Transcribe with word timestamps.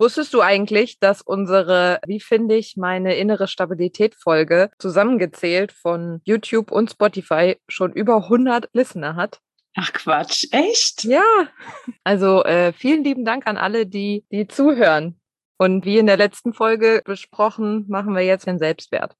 Wusstest 0.00 0.32
du 0.32 0.42
eigentlich, 0.42 1.00
dass 1.00 1.22
unsere 1.22 1.98
Wie 2.06 2.20
finde 2.20 2.54
ich 2.54 2.76
meine 2.76 3.16
innere 3.16 3.48
Stabilität 3.48 4.14
Folge 4.14 4.70
zusammengezählt 4.78 5.72
von 5.72 6.20
YouTube 6.22 6.70
und 6.70 6.92
Spotify 6.92 7.56
schon 7.66 7.92
über 7.94 8.14
100 8.18 8.68
Listener 8.74 9.16
hat? 9.16 9.40
Ach 9.74 9.92
Quatsch, 9.92 10.46
echt? 10.52 11.02
Ja, 11.02 11.24
also 12.04 12.44
äh, 12.44 12.72
vielen 12.72 13.02
lieben 13.02 13.24
Dank 13.24 13.48
an 13.48 13.56
alle, 13.56 13.86
die, 13.86 14.24
die 14.30 14.46
zuhören. 14.46 15.18
Und 15.56 15.84
wie 15.84 15.98
in 15.98 16.06
der 16.06 16.16
letzten 16.16 16.54
Folge 16.54 17.02
besprochen, 17.04 17.84
machen 17.88 18.14
wir 18.14 18.22
jetzt 18.22 18.46
den 18.46 18.60
Selbstwert. 18.60 19.16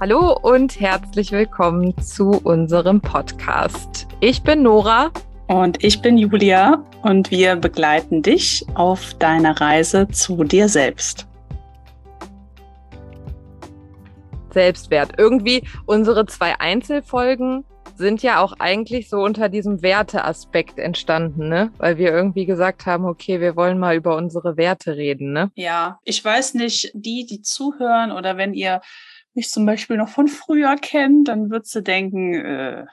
Hallo 0.00 0.36
und 0.42 0.80
herzlich 0.80 1.30
willkommen 1.30 1.96
zu 1.98 2.30
unserem 2.42 3.00
Podcast. 3.00 4.08
Ich 4.18 4.42
bin 4.42 4.64
Nora. 4.64 5.12
Und 5.46 5.84
ich 5.84 6.00
bin 6.00 6.16
Julia 6.16 6.82
und 7.02 7.30
wir 7.30 7.56
begleiten 7.56 8.22
dich 8.22 8.64
auf 8.74 9.12
deiner 9.14 9.60
Reise 9.60 10.08
zu 10.08 10.42
dir 10.42 10.68
selbst. 10.68 11.26
Selbstwert. 14.52 15.12
Irgendwie 15.18 15.64
unsere 15.84 16.24
zwei 16.26 16.58
Einzelfolgen 16.60 17.64
sind 17.96 18.22
ja 18.22 18.42
auch 18.42 18.54
eigentlich 18.58 19.08
so 19.08 19.18
unter 19.18 19.48
diesem 19.48 19.82
Werteaspekt 19.82 20.78
entstanden, 20.78 21.48
ne? 21.48 21.70
Weil 21.78 21.98
wir 21.98 22.10
irgendwie 22.10 22.46
gesagt 22.46 22.86
haben, 22.86 23.04
okay, 23.04 23.40
wir 23.40 23.54
wollen 23.54 23.78
mal 23.78 23.96
über 23.96 24.16
unsere 24.16 24.56
Werte 24.56 24.96
reden, 24.96 25.32
ne? 25.32 25.50
Ja, 25.54 25.98
ich 26.04 26.24
weiß 26.24 26.54
nicht, 26.54 26.90
die, 26.94 27.26
die 27.26 27.42
zuhören 27.42 28.10
oder 28.10 28.36
wenn 28.36 28.54
ihr 28.54 28.80
mich 29.34 29.50
zum 29.50 29.66
Beispiel 29.66 29.96
noch 29.96 30.08
von 30.08 30.28
früher 30.28 30.76
kennt, 30.76 31.28
dann 31.28 31.50
würdest 31.50 31.74
du 31.74 31.82
denken, 31.82 32.34
äh, 32.34 32.86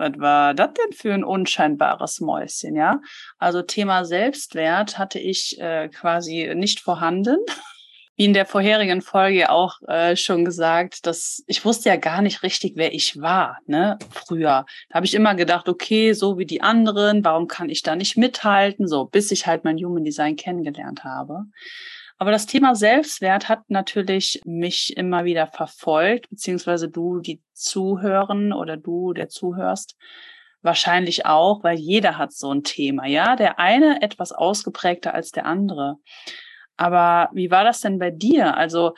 was 0.00 0.18
war 0.18 0.54
das 0.54 0.70
denn 0.72 0.92
für 0.92 1.12
ein 1.12 1.22
unscheinbares 1.22 2.20
Mäuschen, 2.20 2.74
ja? 2.74 3.00
Also 3.38 3.62
Thema 3.62 4.04
Selbstwert 4.04 4.98
hatte 4.98 5.18
ich 5.18 5.60
äh, 5.60 5.88
quasi 5.88 6.52
nicht 6.54 6.80
vorhanden. 6.80 7.36
Wie 8.16 8.24
in 8.24 8.34
der 8.34 8.44
vorherigen 8.44 9.00
Folge 9.00 9.50
auch 9.50 9.80
äh, 9.88 10.14
schon 10.14 10.44
gesagt, 10.44 11.06
dass 11.06 11.42
ich 11.46 11.64
wusste 11.64 11.88
ja 11.88 11.96
gar 11.96 12.20
nicht 12.20 12.42
richtig, 12.42 12.74
wer 12.76 12.92
ich 12.92 13.20
war, 13.20 13.58
ne? 13.66 13.98
Früher. 14.10 14.66
Da 14.88 14.94
habe 14.94 15.06
ich 15.06 15.14
immer 15.14 15.34
gedacht, 15.34 15.68
okay, 15.68 16.12
so 16.12 16.36
wie 16.36 16.46
die 16.46 16.60
anderen, 16.60 17.24
warum 17.24 17.46
kann 17.46 17.70
ich 17.70 17.82
da 17.82 17.96
nicht 17.96 18.16
mithalten? 18.16 18.88
So, 18.88 19.04
bis 19.04 19.30
ich 19.30 19.46
halt 19.46 19.64
mein 19.64 19.78
Human 19.78 20.04
Design 20.04 20.36
kennengelernt 20.36 21.04
habe. 21.04 21.44
Aber 22.20 22.32
das 22.32 22.44
Thema 22.44 22.74
Selbstwert 22.74 23.48
hat 23.48 23.70
natürlich 23.70 24.42
mich 24.44 24.94
immer 24.94 25.24
wieder 25.24 25.46
verfolgt, 25.46 26.28
beziehungsweise 26.28 26.90
du, 26.90 27.20
die 27.20 27.40
zuhören 27.54 28.52
oder 28.52 28.76
du, 28.76 29.14
der 29.14 29.30
zuhörst, 29.30 29.96
wahrscheinlich 30.60 31.24
auch, 31.24 31.64
weil 31.64 31.78
jeder 31.78 32.18
hat 32.18 32.34
so 32.34 32.52
ein 32.52 32.62
Thema, 32.62 33.06
ja. 33.06 33.36
Der 33.36 33.58
eine 33.58 34.02
etwas 34.02 34.32
ausgeprägter 34.32 35.14
als 35.14 35.30
der 35.30 35.46
andere. 35.46 35.96
Aber 36.76 37.30
wie 37.32 37.50
war 37.50 37.64
das 37.64 37.80
denn 37.80 37.98
bei 37.98 38.10
dir? 38.10 38.54
Also 38.54 38.92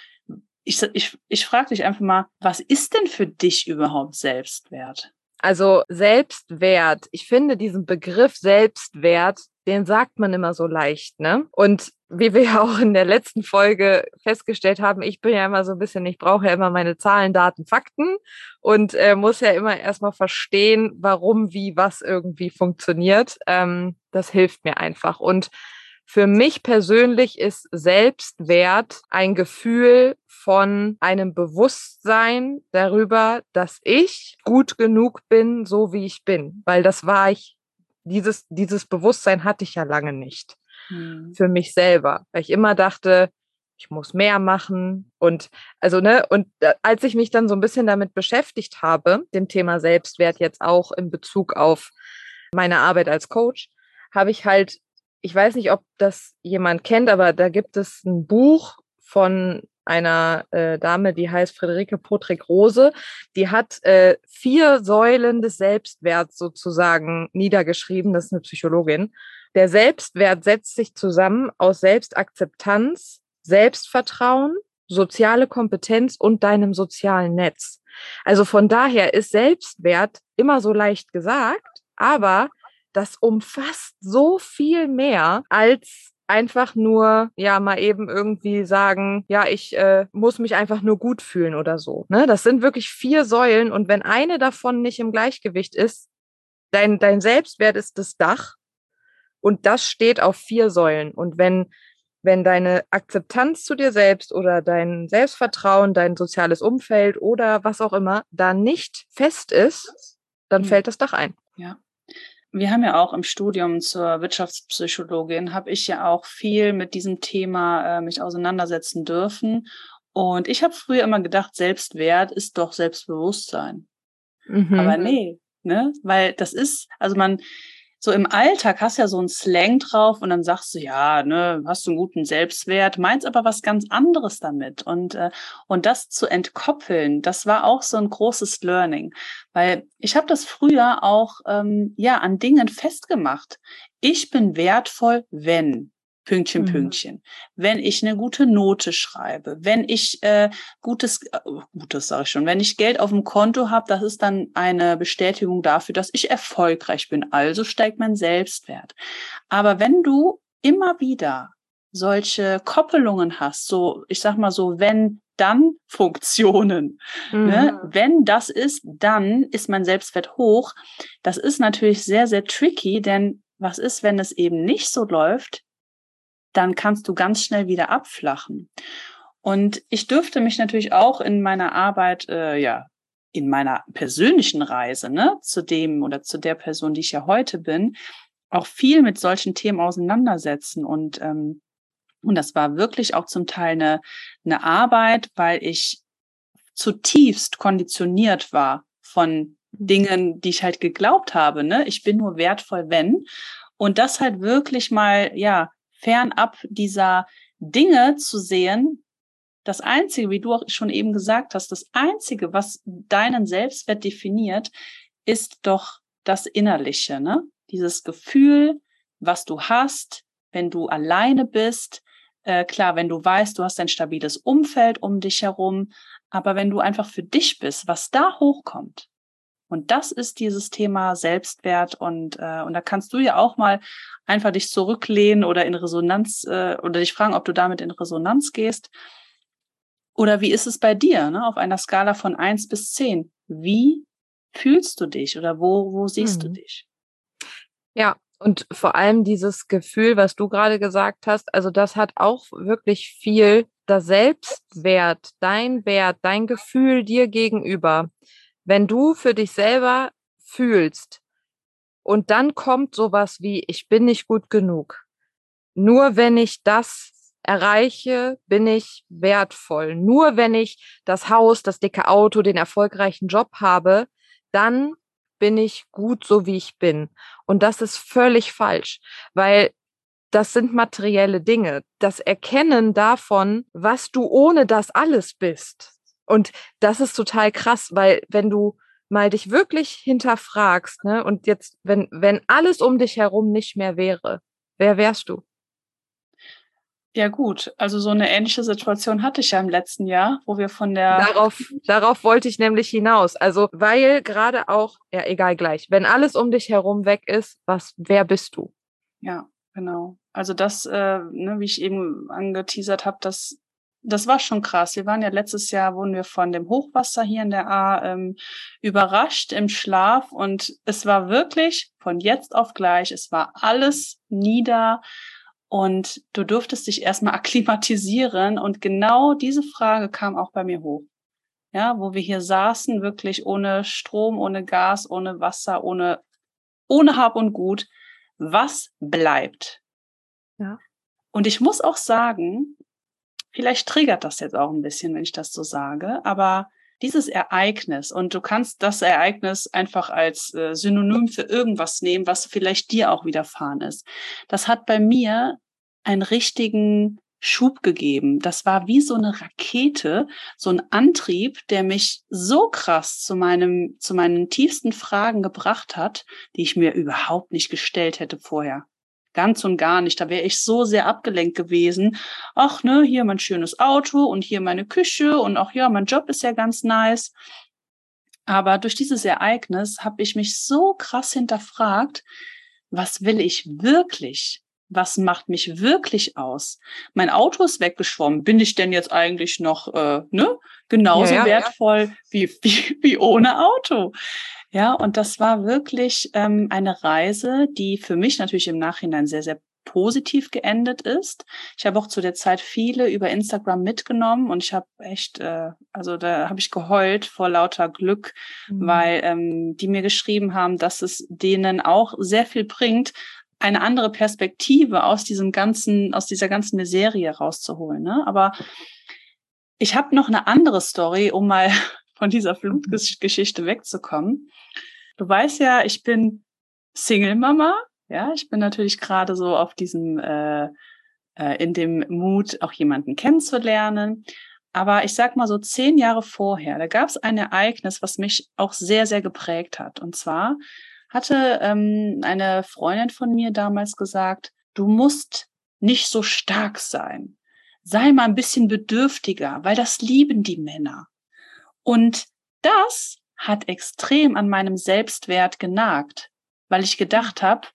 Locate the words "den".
9.69-9.87, 272.43-272.57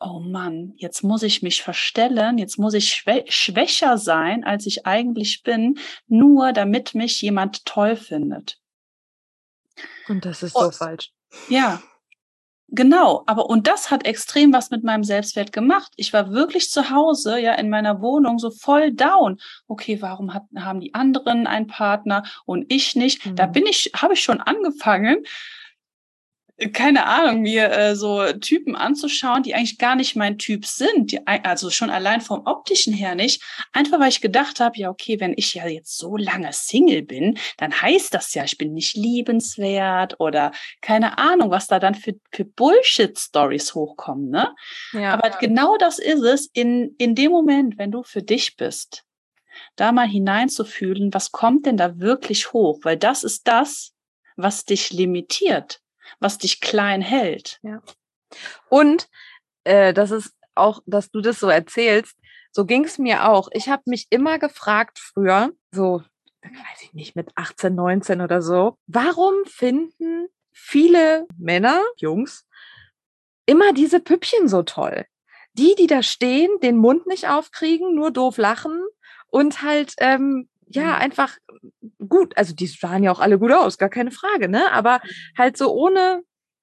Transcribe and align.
oh 0.00 0.20
Mann, 0.20 0.72
jetzt 0.76 1.02
muss 1.02 1.22
ich 1.22 1.42
mich 1.42 1.62
verstellen, 1.62 2.38
jetzt 2.38 2.58
muss 2.58 2.74
ich 2.74 2.92
schwä 2.92 3.24
schwächer 3.28 3.98
sein, 3.98 4.44
als 4.44 4.66
ich 4.66 4.86
eigentlich 4.86 5.42
bin, 5.42 5.78
nur 6.06 6.52
damit 6.52 6.94
mich 6.94 7.20
jemand 7.20 7.64
toll 7.64 7.96
findet. 7.96 8.58
Und 10.08 10.24
das 10.24 10.42
ist 10.42 10.54
so 10.54 10.70
falsch. 10.70 11.12
Ja, 11.48 11.82
Genau, 12.68 13.22
aber 13.26 13.48
und 13.48 13.68
das 13.68 13.92
hat 13.92 14.04
extrem 14.06 14.52
was 14.52 14.70
mit 14.70 14.82
meinem 14.82 15.04
Selbstwert 15.04 15.52
gemacht. 15.52 15.92
Ich 15.96 16.12
war 16.12 16.32
wirklich 16.32 16.68
zu 16.70 16.90
Hause, 16.90 17.38
ja, 17.38 17.54
in 17.54 17.70
meiner 17.70 18.00
Wohnung 18.00 18.40
so 18.40 18.50
voll 18.50 18.92
down. 18.92 19.38
Okay, 19.68 20.02
warum 20.02 20.34
hat, 20.34 20.42
haben 20.56 20.80
die 20.80 20.92
anderen 20.92 21.46
einen 21.46 21.68
Partner 21.68 22.24
und 22.44 22.66
ich 22.68 22.96
nicht? 22.96 23.24
Mhm. 23.24 23.36
Da 23.36 23.46
bin 23.46 23.66
ich, 23.66 23.92
habe 23.94 24.14
ich 24.14 24.22
schon 24.22 24.40
angefangen, 24.40 25.22
keine 26.72 27.06
Ahnung, 27.06 27.42
mir 27.42 27.70
äh, 27.70 27.94
so 27.94 28.32
Typen 28.32 28.76
anzuschauen, 28.76 29.42
die 29.42 29.54
eigentlich 29.54 29.76
gar 29.78 29.94
nicht 29.94 30.16
mein 30.16 30.38
Typ 30.38 30.64
sind, 30.64 31.12
die, 31.12 31.26
also 31.26 31.68
schon 31.68 31.90
allein 31.90 32.22
vom 32.22 32.46
optischen 32.46 32.94
her 32.94 33.14
nicht, 33.14 33.42
einfach 33.72 34.00
weil 34.00 34.08
ich 34.08 34.22
gedacht 34.22 34.58
habe, 34.58 34.78
ja 34.78 34.88
okay, 34.88 35.20
wenn 35.20 35.34
ich 35.36 35.52
ja 35.52 35.66
jetzt 35.66 35.98
so 35.98 36.16
lange 36.16 36.52
Single 36.52 37.02
bin, 37.02 37.38
dann 37.58 37.78
heißt 37.78 38.14
das 38.14 38.32
ja, 38.32 38.44
ich 38.44 38.56
bin 38.56 38.72
nicht 38.72 38.96
liebenswert 38.96 40.18
oder 40.18 40.52
keine 40.80 41.18
Ahnung, 41.18 41.50
was 41.50 41.66
da 41.66 41.78
dann 41.78 41.94
für, 41.94 42.14
für 42.32 42.46
Bullshit-Stories 42.46 43.74
hochkommen, 43.74 44.30
ne? 44.30 44.54
Ja, 44.92 45.12
Aber 45.12 45.28
ja. 45.28 45.36
genau 45.38 45.76
das 45.76 45.98
ist 45.98 46.22
es, 46.22 46.46
in, 46.54 46.94
in 46.96 47.14
dem 47.14 47.32
Moment, 47.32 47.76
wenn 47.76 47.90
du 47.90 48.02
für 48.02 48.22
dich 48.22 48.56
bist, 48.56 49.04
da 49.74 49.92
mal 49.92 50.08
hineinzufühlen, 50.08 51.12
was 51.12 51.32
kommt 51.32 51.66
denn 51.66 51.76
da 51.76 51.98
wirklich 51.98 52.52
hoch? 52.52 52.80
Weil 52.82 52.96
das 52.96 53.24
ist 53.24 53.46
das, 53.46 53.92
was 54.36 54.64
dich 54.64 54.92
limitiert, 54.92 55.80
was 56.20 56.38
dich 56.38 56.60
klein 56.60 57.00
hält. 57.00 57.58
Ja. 57.62 57.82
Und 58.68 59.08
äh, 59.64 59.92
das 59.92 60.10
ist 60.10 60.34
auch, 60.54 60.82
dass 60.86 61.10
du 61.10 61.20
das 61.20 61.40
so 61.40 61.48
erzählst, 61.48 62.16
so 62.50 62.64
ging 62.64 62.84
es 62.84 62.98
mir 62.98 63.28
auch. 63.28 63.48
Ich 63.52 63.68
habe 63.68 63.82
mich 63.86 64.06
immer 64.10 64.38
gefragt 64.38 64.98
früher, 64.98 65.52
so, 65.70 66.02
weiß 66.42 66.82
ich 66.82 66.94
nicht, 66.94 67.14
mit 67.14 67.30
18, 67.34 67.74
19 67.74 68.20
oder 68.20 68.40
so, 68.40 68.78
warum 68.86 69.34
finden 69.44 70.28
viele 70.52 71.26
Männer, 71.36 71.82
Jungs, 71.96 72.46
immer 73.44 73.72
diese 73.72 74.00
Püppchen 74.00 74.48
so 74.48 74.62
toll? 74.62 75.04
Die, 75.52 75.74
die 75.74 75.86
da 75.86 76.02
stehen, 76.02 76.50
den 76.62 76.76
Mund 76.76 77.06
nicht 77.06 77.28
aufkriegen, 77.28 77.94
nur 77.94 78.10
doof 78.10 78.38
lachen 78.38 78.82
und 79.28 79.62
halt, 79.62 79.94
ähm, 79.98 80.48
ja, 80.68 80.86
mhm. 80.86 80.94
einfach 80.94 81.36
gut. 82.08 82.36
Also 82.36 82.54
die 82.54 82.66
sahen 82.66 83.02
ja 83.02 83.12
auch 83.12 83.20
alle 83.20 83.38
gut 83.38 83.52
aus, 83.52 83.78
gar 83.78 83.88
keine 83.88 84.10
Frage, 84.10 84.48
ne? 84.48 84.72
Aber 84.72 85.00
halt 85.36 85.56
so 85.56 85.72
ohne, 85.72 86.22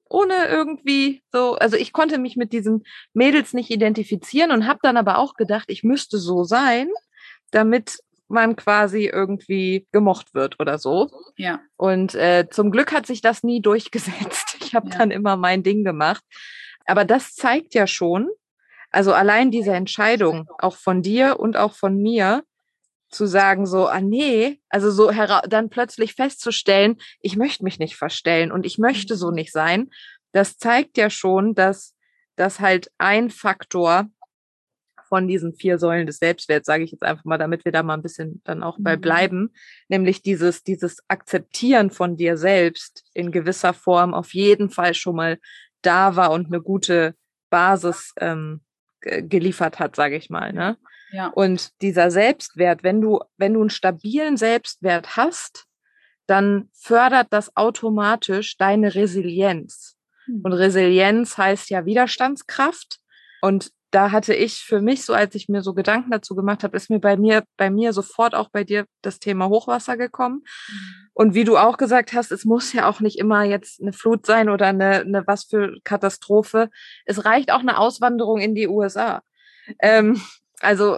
ohne 0.09 0.47
irgendwie 0.47 1.23
so, 1.31 1.55
also 1.55 1.77
ich 1.77 1.93
konnte 1.93 2.17
mich 2.17 2.35
mit 2.35 2.53
diesen 2.53 2.83
Mädels 3.13 3.53
nicht 3.53 3.69
identifizieren 3.71 4.51
und 4.51 4.67
habe 4.67 4.79
dann 4.81 4.97
aber 4.97 5.17
auch 5.17 5.35
gedacht, 5.35 5.65
ich 5.67 5.83
müsste 5.83 6.17
so 6.17 6.43
sein, 6.43 6.89
damit 7.51 7.99
man 8.27 8.55
quasi 8.55 9.05
irgendwie 9.05 9.87
gemocht 9.91 10.33
wird 10.33 10.59
oder 10.59 10.79
so. 10.79 11.09
Ja. 11.37 11.61
Und 11.77 12.15
äh, 12.15 12.47
zum 12.49 12.71
Glück 12.71 12.91
hat 12.91 13.05
sich 13.05 13.21
das 13.21 13.43
nie 13.43 13.61
durchgesetzt. 13.61 14.57
Ich 14.61 14.75
habe 14.75 14.89
ja. 14.89 14.97
dann 14.97 15.11
immer 15.11 15.37
mein 15.37 15.63
Ding 15.63 15.83
gemacht. 15.83 16.23
Aber 16.85 17.05
das 17.05 17.35
zeigt 17.35 17.73
ja 17.73 17.87
schon, 17.87 18.29
also 18.91 19.13
allein 19.13 19.51
diese 19.51 19.71
Entscheidung, 19.71 20.49
auch 20.59 20.75
von 20.75 21.01
dir 21.01 21.39
und 21.39 21.55
auch 21.57 21.73
von 21.73 21.97
mir, 21.97 22.43
zu 23.13 23.25
sagen, 23.25 23.65
so, 23.65 23.87
ah 23.87 24.01
nee, 24.01 24.59
also 24.69 24.91
so 24.91 25.11
dann 25.47 25.69
plötzlich 25.69 26.15
festzustellen, 26.15 26.97
ich 27.19 27.37
möchte 27.37 27.63
mich 27.63 27.79
nicht 27.79 27.95
verstellen 27.95 28.51
und 28.51 28.65
ich 28.65 28.77
möchte 28.77 29.15
so 29.15 29.29
mhm. 29.29 29.35
nicht 29.35 29.51
sein, 29.51 29.89
das 30.31 30.57
zeigt 30.57 30.97
ja 30.97 31.09
schon, 31.09 31.53
dass 31.53 31.95
das 32.35 32.59
halt 32.59 32.91
ein 32.97 33.29
Faktor 33.29 34.09
von 35.07 35.27
diesen 35.27 35.53
vier 35.53 35.77
Säulen 35.77 36.07
des 36.07 36.17
Selbstwerts, 36.17 36.65
sage 36.65 36.83
ich 36.83 36.91
jetzt 36.91 37.03
einfach 37.03 37.23
mal, 37.23 37.37
damit 37.37 37.65
wir 37.65 37.71
da 37.71 37.83
mal 37.83 37.93
ein 37.93 38.01
bisschen 38.01 38.41
dann 38.45 38.63
auch 38.63 38.77
bei 38.79 38.97
mhm. 38.97 39.01
bleiben, 39.01 39.53
nämlich 39.87 40.23
dieses, 40.23 40.63
dieses 40.63 40.97
Akzeptieren 41.07 41.91
von 41.91 42.17
dir 42.17 42.35
selbst 42.35 43.03
in 43.13 43.31
gewisser 43.31 43.73
Form 43.73 44.15
auf 44.15 44.33
jeden 44.33 44.71
Fall 44.71 44.95
schon 44.95 45.15
mal 45.15 45.37
da 45.83 46.15
war 46.15 46.31
und 46.31 46.47
eine 46.47 46.61
gute 46.61 47.15
Basis 47.51 48.13
ähm, 48.19 48.61
geliefert 49.01 49.77
hat, 49.77 49.95
sage 49.95 50.15
ich 50.15 50.31
mal. 50.31 50.51
Ne? 50.51 50.77
Ja. 51.13 51.27
Und 51.27 51.79
dieser 51.83 52.09
Selbstwert, 52.09 52.83
wenn 52.83 52.99
du, 52.99 53.19
wenn 53.37 53.53
du 53.53 53.61
einen 53.61 53.69
stabilen 53.69 54.35
Selbstwert 54.35 55.15
hast, 55.15 55.65
dann 56.25 56.69
fördert 56.73 57.27
das 57.29 57.55
automatisch 57.55 58.57
deine 58.57 58.95
Resilienz. 58.95 59.95
Hm. 60.25 60.41
Und 60.43 60.53
Resilienz 60.53 61.37
heißt 61.37 61.69
ja 61.69 61.85
Widerstandskraft. 61.85 62.97
Und 63.41 63.71
da 63.91 64.11
hatte 64.11 64.33
ich 64.33 64.63
für 64.63 64.81
mich 64.81 65.05
so, 65.05 65.13
als 65.13 65.35
ich 65.35 65.49
mir 65.49 65.61
so 65.61 65.75
Gedanken 65.75 66.09
dazu 66.09 66.33
gemacht 66.33 66.63
habe, 66.63 66.75
ist 66.75 66.89
mir 66.89 66.99
bei 66.99 67.15
mir, 67.15 67.43
bei 67.57 67.69
mir 67.69 67.93
sofort 67.93 68.33
auch 68.33 68.49
bei 68.49 68.63
dir 68.63 68.87
das 69.03 69.19
Thema 69.19 69.49
Hochwasser 69.49 69.97
gekommen. 69.97 70.43
Mhm. 70.67 71.09
Und 71.13 71.35
wie 71.35 71.43
du 71.43 71.57
auch 71.57 71.77
gesagt 71.77 72.13
hast, 72.13 72.31
es 72.31 72.43
muss 72.43 72.73
ja 72.73 72.89
auch 72.89 73.01
nicht 73.01 73.19
immer 73.19 73.43
jetzt 73.43 73.79
eine 73.79 73.93
Flut 73.93 74.25
sein 74.25 74.49
oder 74.49 74.65
eine, 74.65 75.01
eine 75.01 75.27
was 75.27 75.43
für 75.43 75.77
Katastrophe. 75.83 76.71
Es 77.05 77.23
reicht 77.23 77.51
auch 77.51 77.59
eine 77.59 77.77
Auswanderung 77.77 78.39
in 78.39 78.55
die 78.55 78.67
USA. 78.67 79.21
Ähm, 79.79 80.19
also 80.63 80.97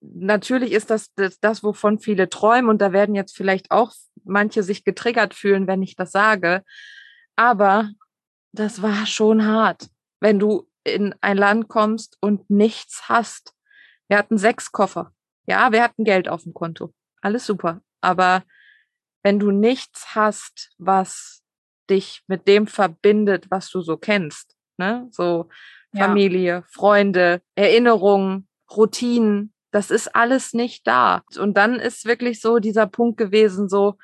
natürlich 0.00 0.72
ist 0.72 0.90
das, 0.90 1.12
das 1.14 1.40
das, 1.40 1.62
wovon 1.62 1.98
viele 1.98 2.28
träumen 2.28 2.70
und 2.70 2.80
da 2.80 2.92
werden 2.92 3.14
jetzt 3.14 3.36
vielleicht 3.36 3.70
auch 3.70 3.92
manche 4.24 4.62
sich 4.62 4.84
getriggert 4.84 5.34
fühlen, 5.34 5.66
wenn 5.66 5.82
ich 5.82 5.96
das 5.96 6.12
sage. 6.12 6.62
Aber 7.36 7.90
das 8.52 8.82
war 8.82 9.06
schon 9.06 9.44
hart, 9.44 9.88
wenn 10.20 10.38
du 10.38 10.68
in 10.84 11.14
ein 11.20 11.36
Land 11.36 11.68
kommst 11.68 12.16
und 12.20 12.48
nichts 12.50 13.08
hast. 13.08 13.54
Wir 14.08 14.18
hatten 14.18 14.38
sechs 14.38 14.70
Koffer. 14.70 15.12
Ja, 15.46 15.72
wir 15.72 15.82
hatten 15.82 16.04
Geld 16.04 16.28
auf 16.28 16.44
dem 16.44 16.54
Konto. 16.54 16.94
Alles 17.20 17.46
super. 17.46 17.80
Aber 18.00 18.44
wenn 19.22 19.38
du 19.38 19.50
nichts 19.50 20.14
hast, 20.14 20.74
was 20.78 21.42
dich 21.90 22.22
mit 22.26 22.46
dem 22.46 22.66
verbindet, 22.66 23.50
was 23.50 23.70
du 23.70 23.80
so 23.80 23.96
kennst, 23.96 24.56
ne, 24.76 25.08
so 25.10 25.48
Familie, 25.98 26.64
Freunde, 26.70 27.42
Erinnerungen, 27.54 28.48
Routinen. 28.70 29.52
Das 29.70 29.90
ist 29.90 30.14
alles 30.14 30.54
nicht 30.54 30.86
da. 30.86 31.22
Und 31.38 31.56
dann 31.56 31.76
ist 31.76 32.04
wirklich 32.04 32.40
so 32.40 32.58
dieser 32.58 32.86
Punkt 32.86 33.16
gewesen, 33.16 33.68
so 33.68 33.96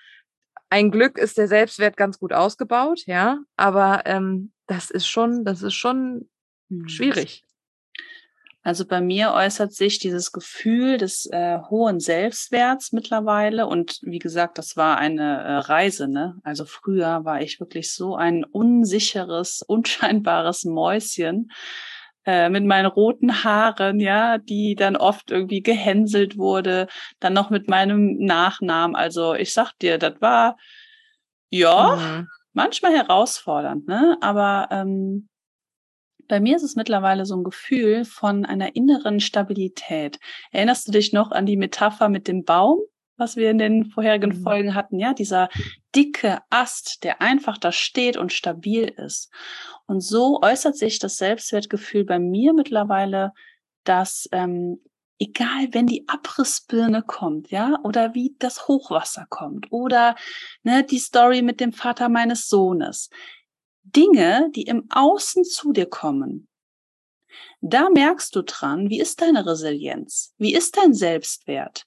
ein 0.70 0.90
Glück 0.90 1.18
ist 1.18 1.36
der 1.36 1.48
Selbstwert 1.48 1.96
ganz 1.96 2.18
gut 2.18 2.32
ausgebaut, 2.32 3.02
ja, 3.06 3.40
aber 3.56 4.02
ähm, 4.06 4.52
das 4.66 4.90
ist 4.90 5.08
schon, 5.08 5.44
das 5.44 5.62
ist 5.62 5.74
schon 5.74 6.28
hm. 6.68 6.88
schwierig. 6.88 7.44
Also 8.62 8.86
bei 8.86 9.00
mir 9.00 9.32
äußert 9.32 9.72
sich 9.72 9.98
dieses 9.98 10.32
Gefühl 10.32 10.98
des 10.98 11.26
äh, 11.32 11.58
hohen 11.70 11.98
Selbstwerts 11.98 12.92
mittlerweile 12.92 13.66
und 13.66 13.98
wie 14.02 14.18
gesagt, 14.18 14.58
das 14.58 14.76
war 14.76 14.98
eine 14.98 15.42
äh, 15.42 15.52
Reise, 15.56 16.08
ne? 16.08 16.36
Also 16.42 16.66
früher 16.66 17.24
war 17.24 17.40
ich 17.40 17.58
wirklich 17.58 17.94
so 17.94 18.16
ein 18.16 18.44
unsicheres, 18.44 19.62
unscheinbares 19.66 20.64
Mäuschen 20.66 21.50
äh, 22.26 22.50
mit 22.50 22.66
meinen 22.66 22.84
roten 22.84 23.44
Haaren, 23.44 23.98
ja, 23.98 24.36
die 24.36 24.74
dann 24.74 24.96
oft 24.96 25.30
irgendwie 25.30 25.62
gehänselt 25.62 26.36
wurde, 26.36 26.86
dann 27.18 27.32
noch 27.32 27.48
mit 27.48 27.70
meinem 27.70 28.18
Nachnamen. 28.18 28.94
Also 28.94 29.32
ich 29.34 29.54
sag 29.54 29.72
dir, 29.78 29.96
das 29.96 30.20
war 30.20 30.58
ja 31.48 31.96
mhm. 31.96 32.28
manchmal 32.52 32.92
herausfordernd, 32.92 33.88
ne? 33.88 34.18
Aber 34.20 34.68
ähm, 34.70 35.29
bei 36.30 36.38
mir 36.38 36.54
ist 36.54 36.62
es 36.62 36.76
mittlerweile 36.76 37.26
so 37.26 37.36
ein 37.36 37.42
Gefühl 37.42 38.04
von 38.04 38.46
einer 38.46 38.76
inneren 38.76 39.18
Stabilität. 39.18 40.20
Erinnerst 40.52 40.86
du 40.86 40.92
dich 40.92 41.12
noch 41.12 41.32
an 41.32 41.44
die 41.44 41.56
Metapher 41.56 42.08
mit 42.08 42.28
dem 42.28 42.44
Baum, 42.44 42.78
was 43.16 43.34
wir 43.34 43.50
in 43.50 43.58
den 43.58 43.86
vorherigen 43.86 44.38
mhm. 44.38 44.42
Folgen 44.42 44.74
hatten? 44.76 45.00
Ja, 45.00 45.12
dieser 45.12 45.48
dicke 45.94 46.38
Ast, 46.48 47.02
der 47.02 47.20
einfach 47.20 47.58
da 47.58 47.72
steht 47.72 48.16
und 48.16 48.32
stabil 48.32 48.84
ist. 48.84 49.32
Und 49.86 50.02
so 50.02 50.40
äußert 50.40 50.76
sich 50.76 51.00
das 51.00 51.16
Selbstwertgefühl 51.16 52.04
bei 52.04 52.20
mir 52.20 52.52
mittlerweile, 52.52 53.32
dass 53.82 54.28
ähm, 54.30 54.78
egal, 55.18 55.68
wenn 55.72 55.88
die 55.88 56.08
Abrissbirne 56.08 57.02
kommt, 57.02 57.50
ja, 57.50 57.80
oder 57.82 58.14
wie 58.14 58.36
das 58.38 58.68
Hochwasser 58.68 59.26
kommt, 59.28 59.72
oder 59.72 60.14
ne, 60.62 60.84
die 60.84 60.98
Story 60.98 61.42
mit 61.42 61.58
dem 61.58 61.72
Vater 61.72 62.08
meines 62.08 62.46
Sohnes, 62.46 63.10
Dinge, 63.82 64.50
die 64.54 64.62
im 64.62 64.86
Außen 64.90 65.44
zu 65.44 65.72
dir 65.72 65.86
kommen, 65.86 66.48
da 67.60 67.90
merkst 67.90 68.34
du 68.34 68.42
dran, 68.42 68.88
wie 68.90 69.00
ist 69.00 69.20
deine 69.20 69.46
Resilienz? 69.46 70.34
Wie 70.38 70.54
ist 70.54 70.76
dein 70.76 70.94
Selbstwert? 70.94 71.84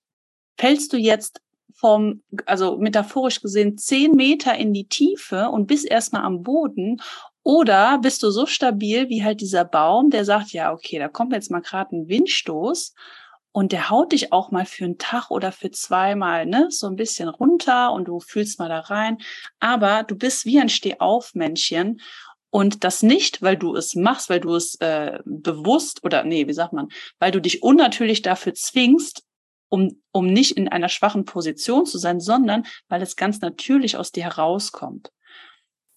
Fällst 0.57 0.93
du 0.93 0.97
jetzt 0.97 1.41
vom, 1.73 2.21
also 2.45 2.77
metaphorisch 2.77 3.41
gesehen, 3.41 3.77
zehn 3.77 4.11
Meter 4.11 4.55
in 4.55 4.73
die 4.73 4.87
Tiefe 4.87 5.49
und 5.49 5.65
bist 5.67 5.85
erstmal 5.85 6.23
am 6.23 6.43
Boden? 6.43 7.01
Oder 7.41 7.97
bist 7.97 8.23
du 8.23 8.29
so 8.29 8.45
stabil 8.45 9.09
wie 9.09 9.23
halt 9.23 9.41
dieser 9.41 9.65
Baum, 9.65 10.09
der 10.09 10.23
sagt, 10.23 10.53
ja, 10.53 10.71
okay, 10.71 10.99
da 10.99 11.09
kommt 11.09 11.33
jetzt 11.33 11.51
mal 11.51 11.61
gerade 11.61 11.95
ein 11.95 12.07
Windstoß 12.07 12.93
und 13.53 13.71
der 13.71 13.89
haut 13.89 14.11
dich 14.11 14.33
auch 14.33 14.51
mal 14.51 14.65
für 14.65 14.83
einen 14.83 14.97
Tag 14.97 15.29
oder 15.29 15.51
für 15.51 15.71
zweimal, 15.71 16.45
ne, 16.45 16.67
so 16.69 16.87
ein 16.87 16.95
bisschen 16.95 17.29
runter 17.29 17.93
und 17.93 18.05
du 18.05 18.19
fühlst 18.19 18.59
mal 18.59 18.67
da 18.67 18.79
rein. 18.79 19.19
Aber 19.59 20.03
du 20.03 20.15
bist 20.17 20.45
wie 20.45 20.59
ein 20.59 20.69
Stehaufmännchen 20.69 22.01
und 22.49 22.83
das 22.83 23.03
nicht, 23.03 23.41
weil 23.43 23.55
du 23.55 23.75
es 23.75 23.95
machst, 23.95 24.29
weil 24.29 24.39
du 24.39 24.55
es 24.55 24.75
äh, 24.81 25.19
bewusst 25.25 26.03
oder 26.03 26.23
nee, 26.23 26.47
wie 26.47 26.53
sagt 26.53 26.73
man, 26.73 26.89
weil 27.19 27.31
du 27.31 27.39
dich 27.39 27.61
unnatürlich 27.63 28.23
dafür 28.23 28.55
zwingst, 28.55 29.23
um, 29.69 30.01
um 30.11 30.27
nicht 30.27 30.57
in 30.57 30.67
einer 30.67 30.89
schwachen 30.89 31.25
Position 31.25 31.85
zu 31.85 31.99
sein, 31.99 32.19
sondern 32.19 32.65
weil 32.89 33.03
es 33.03 33.15
ganz 33.15 33.39
natürlich 33.41 33.97
aus 33.97 34.11
dir 34.11 34.23
herauskommt. 34.23 35.11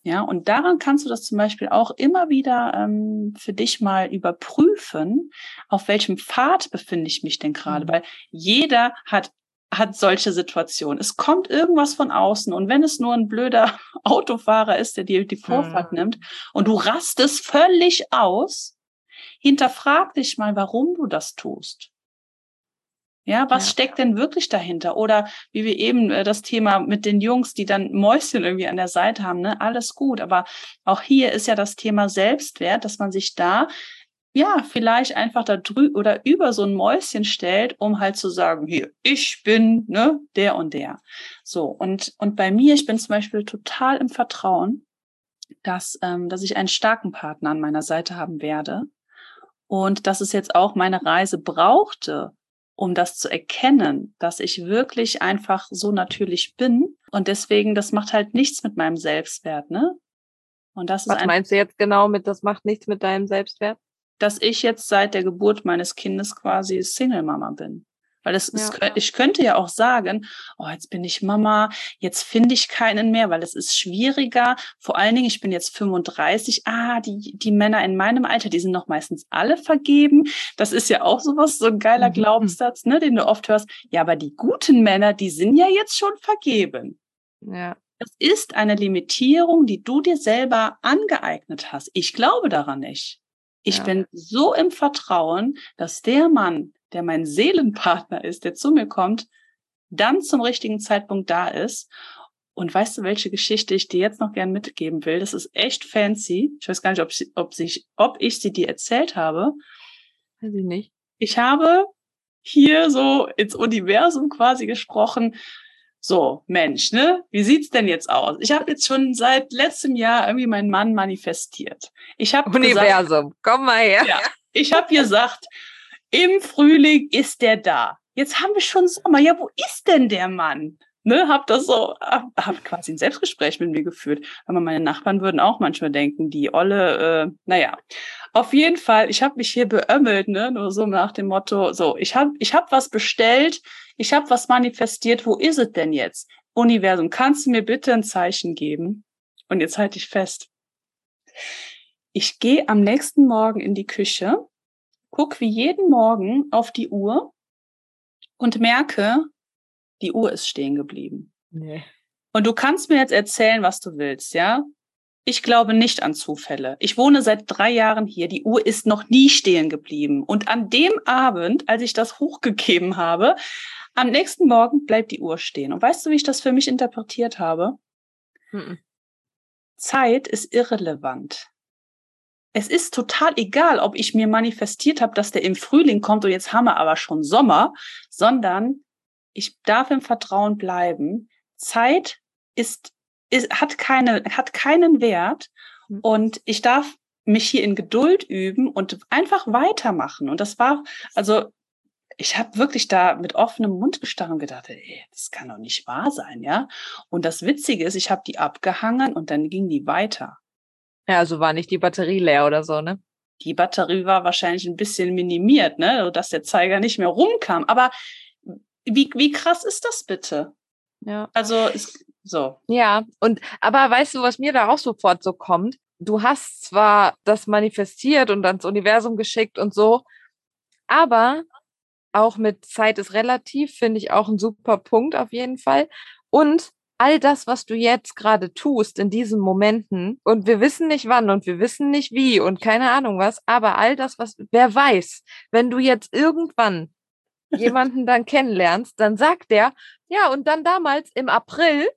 Ja, 0.07 0.21
und 0.21 0.47
daran 0.47 0.79
kannst 0.79 1.05
du 1.05 1.09
das 1.09 1.25
zum 1.25 1.37
Beispiel 1.37 1.69
auch 1.69 1.91
immer 1.91 2.29
wieder 2.29 2.73
ähm, 2.77 3.35
für 3.37 3.53
dich 3.53 3.81
mal 3.81 4.07
überprüfen, 4.07 5.33
auf 5.69 5.89
welchem 5.89 6.17
Pfad 6.17 6.71
befinde 6.71 7.09
ich 7.09 7.25
mich 7.25 7.41
denn 7.41 7.53
gerade, 7.53 7.87
mhm. 7.87 7.89
weil 7.89 8.03
jeder 8.31 8.95
hat 9.05 9.33
hat 9.75 9.97
solche 9.97 10.31
Situationen. 10.31 11.01
Es 11.01 11.17
kommt 11.17 11.51
irgendwas 11.51 11.95
von 11.95 12.13
außen 12.13 12.53
und 12.53 12.69
wenn 12.69 12.85
es 12.85 13.01
nur 13.01 13.15
ein 13.15 13.27
blöder 13.27 13.81
Autofahrer 14.05 14.79
ist, 14.79 14.97
der 14.97 15.03
dir 15.03 15.27
die 15.27 15.35
Vorfahrt 15.35 15.91
mhm. 15.91 15.99
nimmt 15.99 16.19
und 16.53 16.69
du 16.69 16.75
rastest 16.75 17.45
völlig 17.45 18.05
aus, 18.13 18.79
hinterfrag 19.41 20.15
dich 20.15 20.39
mal, 20.39 20.55
warum 20.55 20.95
du 20.95 21.07
das 21.07 21.35
tust. 21.35 21.91
Ja, 23.29 23.51
was 23.51 23.67
ja. 23.67 23.73
steckt 23.73 23.99
denn 23.99 24.17
wirklich 24.17 24.49
dahinter? 24.49 24.97
Oder 24.97 25.29
wie 25.51 25.65
wir 25.65 25.77
eben 25.77 26.11
äh, 26.11 26.23
das 26.23 26.43
Thema 26.43 26.79
mit 26.79 27.05
den 27.05 27.21
Jungs, 27.21 27.55
die 27.55 27.67
dann 27.67 27.91
Mäuschen 27.93 28.45
irgendwie 28.45 28.69
an 28.69 28.77
der 28.77 28.89
Seite 28.89 29.25
haben, 29.25 29.41
ne? 29.41 29.61
Alles 29.61 29.97
gut. 29.97 30.21
Aber 30.21 30.45
auch 30.85 31.03
hier 31.03 31.33
ist 31.33 31.49
ja 31.49 31.57
das 31.57 31.75
Thema 31.75 32.09
Selbstwert, 32.09 32.85
dass 32.85 32.99
man 32.99 33.11
sich 33.11 33.35
da 33.35 33.67
ja, 34.33 34.63
vielleicht 34.63 35.17
einfach 35.17 35.45
da 35.45 35.57
drüber 35.57 35.99
oder 35.99 36.21
über 36.27 36.53
so 36.53 36.65
ein 36.65 36.75
Mäuschen 36.75 37.25
stellt, 37.25 37.75
um 37.79 38.01
halt 38.01 38.17
zu 38.17 38.29
sagen, 38.29 38.67
hier, 38.67 38.91
ich 39.03 39.43
bin, 39.43 39.87
ne, 39.89 40.21
der 40.37 40.57
und 40.57 40.75
der. 40.75 41.01
So. 41.43 41.65
Und, 41.65 42.13
und 42.19 42.37
bei 42.37 42.51
mir, 42.51 42.75
ich 42.75 42.85
bin 42.85 42.99
zum 42.99 43.09
Beispiel 43.15 43.47
total 43.47 43.97
im 43.97 44.11
Vertrauen, 44.11 44.87
dass, 45.63 45.99
ähm, 46.03 46.29
dass 46.29 46.43
ich 46.43 46.59
einen 46.59 46.69
starken 46.69 47.13
Partner 47.13 47.49
an 47.49 47.61
meiner 47.61 47.81
Seite 47.81 48.17
haben 48.17 48.43
werde 48.43 48.83
und 49.69 50.07
dass 50.07 50.21
es 50.21 50.33
jetzt 50.33 50.55
auch 50.55 50.75
meine 50.75 51.03
Reise 51.03 51.39
brauchte, 51.39 52.36
um 52.77 52.95
das 52.95 53.19
zu 53.19 53.29
erkennen, 53.29 54.15
dass 54.19 54.39
ich 54.39 54.65
wirklich 54.67 55.23
einfach 55.23 55.67
so 55.71 55.93
natürlich 55.93 56.55
bin. 56.57 56.97
Und 57.11 57.29
deswegen, 57.29 57.75
das 57.75 57.93
macht 57.93 58.13
halt 58.13 58.35
nichts 58.35 58.63
mit 58.63 58.77
meinem 58.77 58.97
Selbstwert, 58.97 59.71
ne? 59.71 59.95
Und 60.75 60.91
das 60.91 61.09
Was 61.09 61.19
ist 61.19 61.27
meinst 61.27 61.51
du 61.51 61.57
jetzt 61.57 61.79
genau 61.79 62.07
mit, 62.07 62.27
das 62.27 62.43
macht 62.43 62.65
nichts 62.67 62.87
mit 62.87 63.03
deinem 63.03 63.27
Selbstwert? 63.27 63.79
dass 64.19 64.41
ich 64.41 64.63
jetzt 64.63 64.89
seit 64.89 65.15
der 65.15 65.25
Geburt 65.25 65.65
meines 65.65 65.95
Kindes 65.95 66.35
quasi 66.35 66.83
Single-Mama 66.83 67.51
bin. 67.51 67.87
Weil 68.27 68.35
es 68.35 68.51
ja. 68.53 68.59
ist, 68.59 68.81
ich 68.97 69.13
könnte 69.13 69.45
ja 69.45 69.55
auch 69.55 69.69
sagen, 69.69 70.27
oh, 70.59 70.67
jetzt 70.67 70.91
bin 70.91 71.05
ich 71.05 71.23
Mama, 71.23 71.71
jetzt 72.01 72.25
finde 72.25 72.55
ich 72.55 72.67
keinen 72.67 73.13
mehr, 73.13 73.31
weil 73.31 73.41
es 73.41 73.55
ist 73.55 73.79
schwieriger. 73.79 74.57
Vor 74.81 74.99
allen 74.99 75.15
Dingen, 75.15 75.29
ich 75.29 75.41
bin 75.41 75.53
jetzt 75.53 75.77
35. 75.77 76.63
Ah, 76.65 77.01
die, 77.01 77.35
die 77.37 77.53
Männer 77.53 77.85
in 77.85 77.97
meinem 77.97 78.25
Alter, 78.25 78.49
die 78.49 78.59
sind 78.59 78.73
noch 78.73 78.89
meistens 78.89 79.27
alle 79.31 79.57
vergeben. 79.57 80.25
Das 80.57 80.73
ist 80.73 80.91
ja 80.91 81.03
auch 81.03 81.21
sowas, 81.21 81.59
so 81.59 81.67
ein 81.67 81.79
geiler 81.79 82.09
mhm. 82.09 82.15
Glaubenssatz, 82.15 82.85
ne, 82.85 82.99
den 82.99 83.15
du 83.15 83.25
oft 83.25 83.49
hörst. 83.49 83.71
Ja, 83.93 84.01
aber 84.01 84.17
die 84.17 84.35
guten 84.35 84.83
Männer, 84.83 85.13
die 85.13 85.31
sind 85.31 85.57
ja 85.57 85.69
jetzt 85.69 85.97
schon 85.97 86.17
vergeben. 86.21 86.99
Ja. 87.43 87.77
Das 88.01 88.11
ist 88.19 88.57
eine 88.57 88.75
Limitierung, 88.75 89.67
die 89.67 89.85
du 89.85 90.01
dir 90.01 90.17
selber 90.17 90.79
angeeignet 90.83 91.73
hast. 91.73 91.93
Ich 91.93 92.13
glaube 92.13 92.49
daran 92.49 92.81
nicht. 92.81 93.21
Ich 93.63 93.79
ja. 93.79 93.85
bin 93.85 94.07
so 94.11 94.53
im 94.53 94.73
Vertrauen, 94.73 95.59
dass 95.77 96.03
der 96.03 96.29
Mann, 96.29 96.73
der 96.93 97.03
mein 97.03 97.27
Seelenpartner 97.27 98.25
ist, 98.25 98.45
der 98.45 98.55
zu 98.55 98.71
mir 98.71 98.87
kommt, 98.87 99.27
dann 99.91 100.23
zum 100.23 100.41
richtigen 100.41 100.81
Zeitpunkt 100.81 101.31
da 101.31 101.49
ist. 101.49 101.91
Und 102.55 102.73
weißt 102.73 102.99
du, 102.99 103.03
welche 103.03 103.31
Geschichte 103.31 103.75
ich 103.75 103.89
dir 103.89 104.01
jetzt 104.01 104.21
noch 104.21 104.33
gern 104.33 104.51
mitgeben 104.51 105.05
will? 105.05 105.21
Das 105.21 105.35
ist 105.35 105.51
echt 105.53 105.85
fancy. 105.85 106.53
Ich 106.61 106.69
weiß 106.69 106.81
gar 106.81 106.91
nicht, 106.91 107.03
ob, 107.03 107.13
sie, 107.13 107.31
ob, 107.35 107.55
sich, 107.55 107.87
ob 107.97 108.17
ich 108.19 108.41
sie 108.41 108.53
dir 108.53 108.69
erzählt 108.69 109.15
habe. 109.15 109.53
Weiß 110.41 110.55
ich 110.55 110.65
nicht. 110.65 110.93
Ich 111.19 111.39
habe 111.39 111.87
hier 112.41 112.91
so 112.91 113.29
ins 113.37 113.55
Universum 113.55 114.29
quasi 114.29 114.67
gesprochen, 114.67 115.35
so, 115.99 116.45
Mensch, 116.47 116.93
ne? 116.93 117.25
Wie 117.33 117.43
sieht's 117.43 117.69
denn 117.71 117.89
jetzt 117.89 118.09
aus? 118.09 118.37
Ich 118.39 118.53
habe 118.53 118.71
jetzt 118.71 118.87
schon 118.87 119.13
seit 119.13 119.53
letztem 119.53 119.97
Jahr 119.97 120.29
irgendwie 120.29 120.47
meinen 120.47 120.71
Mann 120.71 120.95
manifestiert. 120.95 121.91
Ich 122.17 122.33
habe 122.33 122.49
Universum, 122.51 123.31
gesagt, 123.31 123.43
komm 123.43 123.65
mal 123.65 123.81
her. 123.81 124.05
Ja, 124.07 124.21
ich 124.53 124.73
habe 124.73 124.95
gesagt, 124.95 125.47
im 126.11 126.41
Frühling 126.41 127.09
ist 127.11 127.43
der 127.43 127.57
da. 127.57 127.99
Jetzt 128.15 128.41
haben 128.41 128.55
wir 128.55 128.61
schon 128.61 128.89
Sommer. 128.89 129.19
Ja, 129.19 129.39
wo 129.39 129.51
ist 129.57 129.87
denn 129.87 130.09
der 130.09 130.29
Mann? 130.29 130.79
Ne, 131.05 131.29
hab 131.29 131.47
das 131.47 131.67
so, 131.67 131.95
hab, 132.01 132.33
hab 132.37 132.65
quasi 132.65 132.93
ein 132.93 132.99
Selbstgespräch 132.99 133.61
mit 133.61 133.71
mir 133.71 133.85
geführt. 133.85 134.27
Aber 134.47 134.59
meine 134.59 134.81
Nachbarn 134.81 135.21
würden 135.21 135.39
auch 135.39 135.61
manchmal 135.61 135.91
denken, 135.91 136.31
die 136.31 136.53
Olle, 136.53 137.27
äh, 137.27 137.31
naja. 137.45 137.79
Auf 138.33 138.53
jeden 138.53 138.77
Fall, 138.77 139.09
ich 139.09 139.23
habe 139.23 139.37
mich 139.37 139.53
hier 139.53 139.67
beömmelt, 139.67 140.27
ne, 140.27 140.51
nur 140.51 140.73
so 140.73 140.85
nach 140.85 141.13
dem 141.13 141.29
Motto, 141.29 141.73
so, 141.73 141.97
ich 141.97 142.17
habe 142.17 142.33
ich 142.41 142.55
hab 142.55 142.73
was 142.73 142.89
bestellt, 142.89 143.63
ich 143.97 144.13
habe 144.13 144.29
was 144.31 144.49
manifestiert, 144.49 145.27
wo 145.27 145.37
ist 145.37 145.59
es 145.59 145.71
denn 145.71 145.93
jetzt? 145.93 146.29
Universum, 146.55 147.09
kannst 147.09 147.47
du 147.47 147.51
mir 147.51 147.63
bitte 147.63 147.95
ein 147.95 148.03
Zeichen 148.03 148.57
geben? 148.57 149.05
Und 149.49 149.61
jetzt 149.61 149.79
halte 149.79 149.99
ich 149.99 150.09
fest. 150.09 150.49
Ich 152.13 152.41
gehe 152.41 152.69
am 152.69 152.81
nächsten 152.81 153.27
Morgen 153.27 153.61
in 153.61 153.75
die 153.75 153.87
Küche, 153.87 154.39
guck 155.17 155.41
wie 155.41 155.49
jeden 155.49 155.89
Morgen 155.89 156.45
auf 156.51 156.73
die 156.73 156.91
Uhr 156.91 157.33
und 158.37 158.61
merke, 158.61 159.25
die 160.03 160.13
Uhr 160.13 160.31
ist 160.31 160.47
stehen 160.47 160.75
geblieben. 160.75 161.33
Nee. 161.51 161.83
Und 162.35 162.47
du 162.47 162.53
kannst 162.53 162.91
mir 162.91 162.97
jetzt 162.97 163.15
erzählen, 163.15 163.63
was 163.63 163.81
du 163.81 163.97
willst, 163.97 164.35
ja? 164.35 164.63
Ich 165.25 165.43
glaube 165.43 165.73
nicht 165.73 166.03
an 166.03 166.13
Zufälle. 166.13 166.77
Ich 166.81 166.99
wohne 166.99 167.23
seit 167.23 167.45
drei 167.47 167.71
Jahren 167.71 168.07
hier. 168.07 168.29
Die 168.29 168.45
Uhr 168.45 168.67
ist 168.67 168.87
noch 168.87 169.09
nie 169.09 169.31
stehen 169.31 169.71
geblieben. 169.71 170.23
Und 170.23 170.49
an 170.49 170.69
dem 170.69 170.93
Abend, 171.07 171.67
als 171.67 171.81
ich 171.81 171.95
das 171.95 172.21
hochgegeben 172.21 172.99
habe, 172.99 173.37
am 173.95 174.11
nächsten 174.11 174.47
Morgen 174.47 174.85
bleibt 174.85 175.13
die 175.13 175.21
Uhr 175.21 175.39
stehen. 175.39 175.73
Und 175.73 175.81
weißt 175.81 176.05
du, 176.05 176.11
wie 176.11 176.17
ich 176.17 176.25
das 176.25 176.43
für 176.43 176.53
mich 176.53 176.69
interpretiert 176.69 177.39
habe? 177.39 177.79
Mhm. 178.53 178.79
Zeit 179.79 180.29
ist 180.29 180.53
irrelevant. 180.53 181.49
Es 182.57 182.69
ist 182.69 182.95
total 182.95 183.35
egal, 183.37 183.81
ob 183.81 183.95
ich 183.97 184.15
mir 184.15 184.27
manifestiert 184.27 185.03
habe, 185.03 185.13
dass 185.13 185.31
der 185.31 185.45
im 185.45 185.55
Frühling 185.55 186.01
kommt 186.01 186.25
und 186.25 186.31
jetzt 186.31 186.55
haben 186.55 186.65
wir 186.65 186.79
aber 186.79 186.97
schon 186.97 187.23
Sommer, 187.23 187.75
sondern 188.09 188.77
ich 189.35 189.61
darf 189.65 189.91
im 189.91 190.01
Vertrauen 190.01 190.57
bleiben. 190.57 191.29
Zeit 191.59 192.19
ist, 192.55 192.95
ist 193.29 193.53
hat 193.61 193.77
keine, 193.77 194.25
hat 194.31 194.55
keinen 194.55 195.03
Wert 195.03 195.51
mhm. 195.89 196.01
und 196.01 196.41
ich 196.47 196.63
darf 196.63 196.95
mich 197.27 197.47
hier 197.47 197.63
in 197.63 197.75
Geduld 197.75 198.23
üben 198.23 198.69
und 198.69 199.01
einfach 199.11 199.47
weitermachen. 199.47 200.31
Und 200.31 200.41
das 200.41 200.59
war, 200.59 200.83
also 201.15 201.53
ich 202.17 202.39
habe 202.39 202.57
wirklich 202.57 202.89
da 202.89 203.17
mit 203.17 203.35
offenem 203.35 203.73
Mund 203.73 204.01
gestarrt 204.01 204.31
und 204.31 204.39
gedacht, 204.39 204.71
ey, 204.71 205.05
das 205.11 205.31
kann 205.31 205.51
doch 205.51 205.59
nicht 205.59 205.87
wahr 205.87 206.11
sein, 206.11 206.43
ja. 206.43 206.69
Und 207.11 207.27
das 207.27 207.43
Witzige 207.43 207.85
ist, 207.85 207.97
ich 207.97 208.11
habe 208.11 208.23
die 208.27 208.39
abgehangen 208.39 209.13
und 209.13 209.31
dann 209.31 209.51
ging 209.51 209.69
die 209.69 209.87
weiter. 209.87 210.39
Ja, 211.09 211.19
also 211.19 211.41
war 211.41 211.53
nicht 211.53 211.71
die 211.71 211.79
Batterie 211.79 212.19
leer 212.19 212.47
oder 212.47 212.65
so, 212.65 212.81
ne? 212.81 213.01
Die 213.43 213.55
Batterie 213.55 214.05
war 214.05 214.25
wahrscheinlich 214.25 214.67
ein 214.67 214.77
bisschen 214.77 215.15
minimiert, 215.15 215.79
ne, 215.79 216.03
sodass 216.05 216.31
der 216.31 216.43
Zeiger 216.43 216.81
nicht 216.81 216.99
mehr 216.99 217.09
rumkam. 217.09 217.65
Aber 217.65 217.91
wie, 218.85 219.11
wie 219.15 219.31
krass 219.31 219.65
ist 219.65 219.85
das 219.85 220.05
bitte? 220.05 220.55
Ja. 221.01 221.29
Also 221.35 221.67
ist, 221.67 222.05
so. 222.23 222.59
Ja, 222.67 223.05
und 223.21 223.41
aber 223.61 223.91
weißt 223.91 224.15
du, 224.15 224.23
was 224.23 224.39
mir 224.39 224.53
da 224.53 224.69
auch 224.69 224.79
sofort 224.79 225.23
so 225.23 225.33
kommt? 225.33 225.77
Du 225.99 226.23
hast 226.23 226.65
zwar 226.65 227.15
das 227.25 227.47
manifestiert 227.47 228.31
und 228.31 228.45
ans 228.45 228.65
Universum 228.65 229.17
geschickt 229.17 229.59
und 229.59 229.75
so, 229.75 230.03
aber 230.87 231.43
auch 232.13 232.37
mit 232.39 232.65
Zeit 232.65 232.99
ist 232.99 233.13
relativ, 233.13 233.75
finde 233.75 233.99
ich 233.99 234.11
auch 234.11 234.29
ein 234.29 234.39
super 234.39 234.79
Punkt 234.79 235.15
auf 235.15 235.33
jeden 235.33 235.59
Fall. 235.59 235.89
Und 236.31 236.71
all 236.99 237.21
das, 237.21 237.47
was 237.47 237.67
du 237.67 237.75
jetzt 237.75 238.17
gerade 238.17 238.53
tust 238.55 238.99
in 238.99 239.11
diesen 239.11 239.41
Momenten, 239.41 240.21
und 240.25 240.47
wir 240.47 240.61
wissen 240.61 240.89
nicht 240.89 241.09
wann 241.09 241.31
und 241.31 241.47
wir 241.47 241.59
wissen 241.59 241.91
nicht 241.91 242.13
wie 242.13 242.41
und 242.41 242.61
keine 242.61 242.91
Ahnung 242.91 243.19
was, 243.19 243.41
aber 243.47 243.79
all 243.79 243.97
das, 243.97 244.19
was, 244.19 244.37
wer 244.51 244.75
weiß, 244.75 245.23
wenn 245.51 245.71
du 245.71 245.79
jetzt 245.79 246.15
irgendwann 246.15 246.91
jemanden 247.51 248.07
dann 248.07 248.25
kennenlernst, 248.25 248.99
dann 248.99 249.17
sagt 249.17 249.51
der, 249.51 249.73
ja, 250.09 250.31
und 250.33 250.47
dann 250.47 250.65
damals 250.65 251.11
im 251.15 251.29
April, 251.29 251.89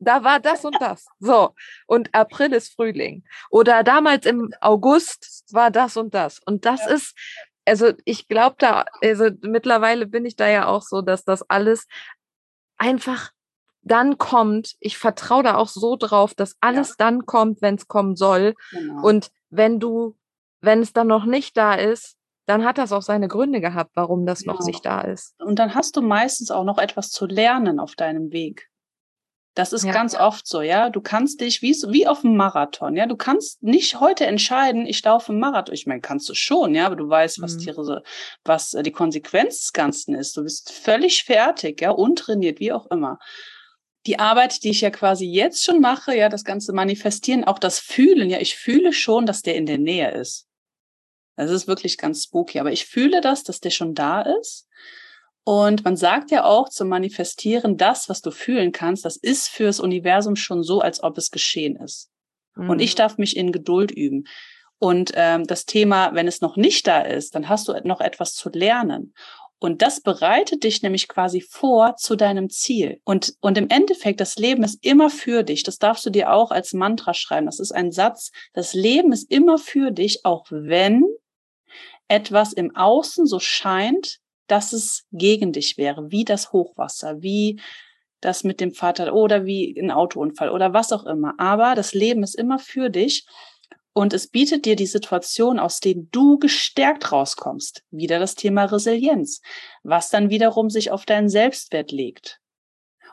da 0.00 0.22
war 0.22 0.38
das 0.38 0.64
und 0.64 0.76
das. 0.80 1.06
So. 1.18 1.54
Und 1.86 2.14
April 2.14 2.52
ist 2.52 2.72
Frühling. 2.74 3.24
Oder 3.50 3.82
damals 3.82 4.26
im 4.26 4.52
August 4.60 5.44
war 5.50 5.72
das 5.72 5.96
und 5.96 6.14
das. 6.14 6.40
Und 6.44 6.64
das 6.64 6.80
ja. 6.80 6.92
ist, 6.92 7.16
also 7.64 7.92
ich 8.04 8.28
glaube 8.28 8.56
da, 8.58 8.84
also 9.02 9.30
mittlerweile 9.42 10.06
bin 10.06 10.24
ich 10.24 10.36
da 10.36 10.48
ja 10.48 10.66
auch 10.66 10.82
so, 10.82 11.02
dass 11.02 11.24
das 11.24 11.42
alles 11.50 11.86
einfach 12.76 13.32
dann 13.82 14.18
kommt. 14.18 14.76
Ich 14.80 14.98
vertraue 14.98 15.42
da 15.42 15.56
auch 15.56 15.68
so 15.68 15.96
drauf, 15.96 16.34
dass 16.34 16.56
alles 16.60 16.90
ja. 16.90 16.94
dann 16.98 17.26
kommt, 17.26 17.62
wenn 17.62 17.76
es 17.76 17.88
kommen 17.88 18.16
soll. 18.16 18.54
Genau. 18.70 19.02
Und 19.06 19.30
wenn 19.50 19.80
du, 19.80 20.16
wenn 20.60 20.80
es 20.80 20.92
dann 20.92 21.06
noch 21.06 21.24
nicht 21.24 21.56
da 21.56 21.74
ist, 21.74 22.16
dann 22.46 22.64
hat 22.64 22.78
das 22.78 22.92
auch 22.92 23.02
seine 23.02 23.28
Gründe 23.28 23.60
gehabt, 23.60 23.90
warum 23.94 24.24
das 24.24 24.40
genau. 24.40 24.54
noch 24.54 24.64
nicht 24.64 24.84
da 24.86 25.02
ist. 25.02 25.34
Und 25.40 25.58
dann 25.58 25.74
hast 25.74 25.96
du 25.96 26.02
meistens 26.02 26.50
auch 26.50 26.64
noch 26.64 26.78
etwas 26.78 27.10
zu 27.10 27.26
lernen 27.26 27.78
auf 27.78 27.94
deinem 27.94 28.32
Weg. 28.32 28.68
Das 29.58 29.72
ist 29.72 29.84
ja. 29.84 29.92
ganz 29.92 30.14
oft 30.14 30.46
so, 30.46 30.62
ja. 30.62 30.88
Du 30.88 31.00
kannst 31.00 31.40
dich 31.40 31.62
wie, 31.62 31.72
wie 31.88 32.06
auf 32.06 32.20
dem 32.20 32.36
Marathon, 32.36 32.94
ja. 32.94 33.06
Du 33.06 33.16
kannst 33.16 33.60
nicht 33.60 33.98
heute 33.98 34.24
entscheiden, 34.24 34.86
ich 34.86 35.02
laufe 35.02 35.32
einen 35.32 35.40
Marathon. 35.40 35.74
Ich 35.74 35.84
meine, 35.84 36.00
kannst 36.00 36.28
du 36.28 36.34
schon, 36.34 36.76
ja, 36.76 36.86
aber 36.86 36.94
du 36.94 37.08
weißt, 37.08 37.42
was, 37.42 37.54
mhm. 37.54 37.58
die, 37.58 37.74
was 38.44 38.74
äh, 38.74 38.84
die 38.84 38.92
Konsequenz 38.92 39.62
des 39.62 39.72
Ganzen 39.72 40.14
ist. 40.14 40.36
Du 40.36 40.44
bist 40.44 40.72
völlig 40.72 41.24
fertig, 41.24 41.80
ja, 41.80 41.90
untrainiert, 41.90 42.60
wie 42.60 42.72
auch 42.72 42.86
immer. 42.92 43.18
Die 44.08 44.18
Arbeit, 44.18 44.64
die 44.64 44.70
ich 44.70 44.80
ja 44.80 44.88
quasi 44.88 45.26
jetzt 45.26 45.62
schon 45.62 45.80
mache, 45.80 46.16
ja, 46.16 46.30
das 46.30 46.42
ganze 46.42 46.72
Manifestieren, 46.72 47.44
auch 47.44 47.58
das 47.58 47.78
Fühlen, 47.78 48.30
ja, 48.30 48.40
ich 48.40 48.56
fühle 48.56 48.94
schon, 48.94 49.26
dass 49.26 49.42
der 49.42 49.54
in 49.54 49.66
der 49.66 49.78
Nähe 49.78 50.10
ist. 50.12 50.48
Das 51.36 51.50
ist 51.50 51.68
wirklich 51.68 51.98
ganz 51.98 52.24
spooky, 52.24 52.58
aber 52.58 52.72
ich 52.72 52.86
fühle 52.86 53.20
das, 53.20 53.44
dass 53.44 53.60
der 53.60 53.68
schon 53.68 53.94
da 53.94 54.22
ist. 54.22 54.66
Und 55.44 55.84
man 55.84 55.96
sagt 55.96 56.30
ja 56.30 56.44
auch 56.44 56.70
zum 56.70 56.88
Manifestieren, 56.88 57.76
das, 57.76 58.08
was 58.08 58.22
du 58.22 58.30
fühlen 58.30 58.72
kannst, 58.72 59.04
das 59.04 59.18
ist 59.18 59.48
fürs 59.48 59.78
Universum 59.78 60.36
schon 60.36 60.62
so, 60.62 60.80
als 60.80 61.02
ob 61.02 61.18
es 61.18 61.30
geschehen 61.30 61.76
ist. 61.76 62.10
Mhm. 62.56 62.70
Und 62.70 62.78
ich 62.80 62.94
mhm. 62.94 62.96
darf 62.96 63.18
mich 63.18 63.36
in 63.36 63.52
Geduld 63.52 63.90
üben. 63.90 64.26
Und 64.78 65.12
ähm, 65.16 65.46
das 65.46 65.66
Thema, 65.66 66.14
wenn 66.14 66.28
es 66.28 66.40
noch 66.40 66.56
nicht 66.56 66.86
da 66.86 67.02
ist, 67.02 67.34
dann 67.34 67.50
hast 67.50 67.68
du 67.68 67.78
noch 67.84 68.00
etwas 68.00 68.32
zu 68.32 68.48
lernen. 68.48 69.12
Und 69.60 69.82
das 69.82 70.00
bereitet 70.00 70.62
dich 70.62 70.82
nämlich 70.82 71.08
quasi 71.08 71.40
vor 71.40 71.96
zu 71.96 72.14
deinem 72.14 72.48
Ziel. 72.48 73.00
Und, 73.04 73.34
und 73.40 73.58
im 73.58 73.68
Endeffekt, 73.68 74.20
das 74.20 74.36
Leben 74.36 74.62
ist 74.62 74.84
immer 74.84 75.10
für 75.10 75.42
dich. 75.42 75.64
Das 75.64 75.78
darfst 75.78 76.06
du 76.06 76.10
dir 76.10 76.32
auch 76.32 76.52
als 76.52 76.72
Mantra 76.74 77.12
schreiben. 77.12 77.46
Das 77.46 77.58
ist 77.58 77.72
ein 77.72 77.90
Satz. 77.90 78.30
Das 78.52 78.74
Leben 78.74 79.12
ist 79.12 79.30
immer 79.30 79.58
für 79.58 79.90
dich, 79.90 80.24
auch 80.24 80.46
wenn 80.50 81.04
etwas 82.06 82.52
im 82.52 82.74
Außen 82.74 83.26
so 83.26 83.40
scheint, 83.40 84.18
dass 84.46 84.72
es 84.72 85.06
gegen 85.12 85.52
dich 85.52 85.76
wäre, 85.76 86.10
wie 86.10 86.24
das 86.24 86.52
Hochwasser, 86.52 87.20
wie 87.22 87.60
das 88.20 88.44
mit 88.44 88.60
dem 88.60 88.72
Vater 88.72 89.14
oder 89.14 89.44
wie 89.44 89.78
ein 89.78 89.90
Autounfall 89.90 90.50
oder 90.50 90.72
was 90.72 90.92
auch 90.92 91.04
immer. 91.04 91.34
Aber 91.38 91.74
das 91.74 91.94
Leben 91.94 92.22
ist 92.22 92.34
immer 92.34 92.58
für 92.58 92.90
dich. 92.90 93.26
Und 93.98 94.12
es 94.12 94.28
bietet 94.28 94.64
dir 94.64 94.76
die 94.76 94.86
Situation, 94.86 95.58
aus 95.58 95.80
denen 95.80 96.08
du 96.12 96.38
gestärkt 96.38 97.10
rauskommst. 97.10 97.82
Wieder 97.90 98.20
das 98.20 98.36
Thema 98.36 98.66
Resilienz, 98.66 99.42
was 99.82 100.08
dann 100.08 100.30
wiederum 100.30 100.70
sich 100.70 100.92
auf 100.92 101.04
deinen 101.04 101.28
Selbstwert 101.28 101.90
legt. 101.90 102.38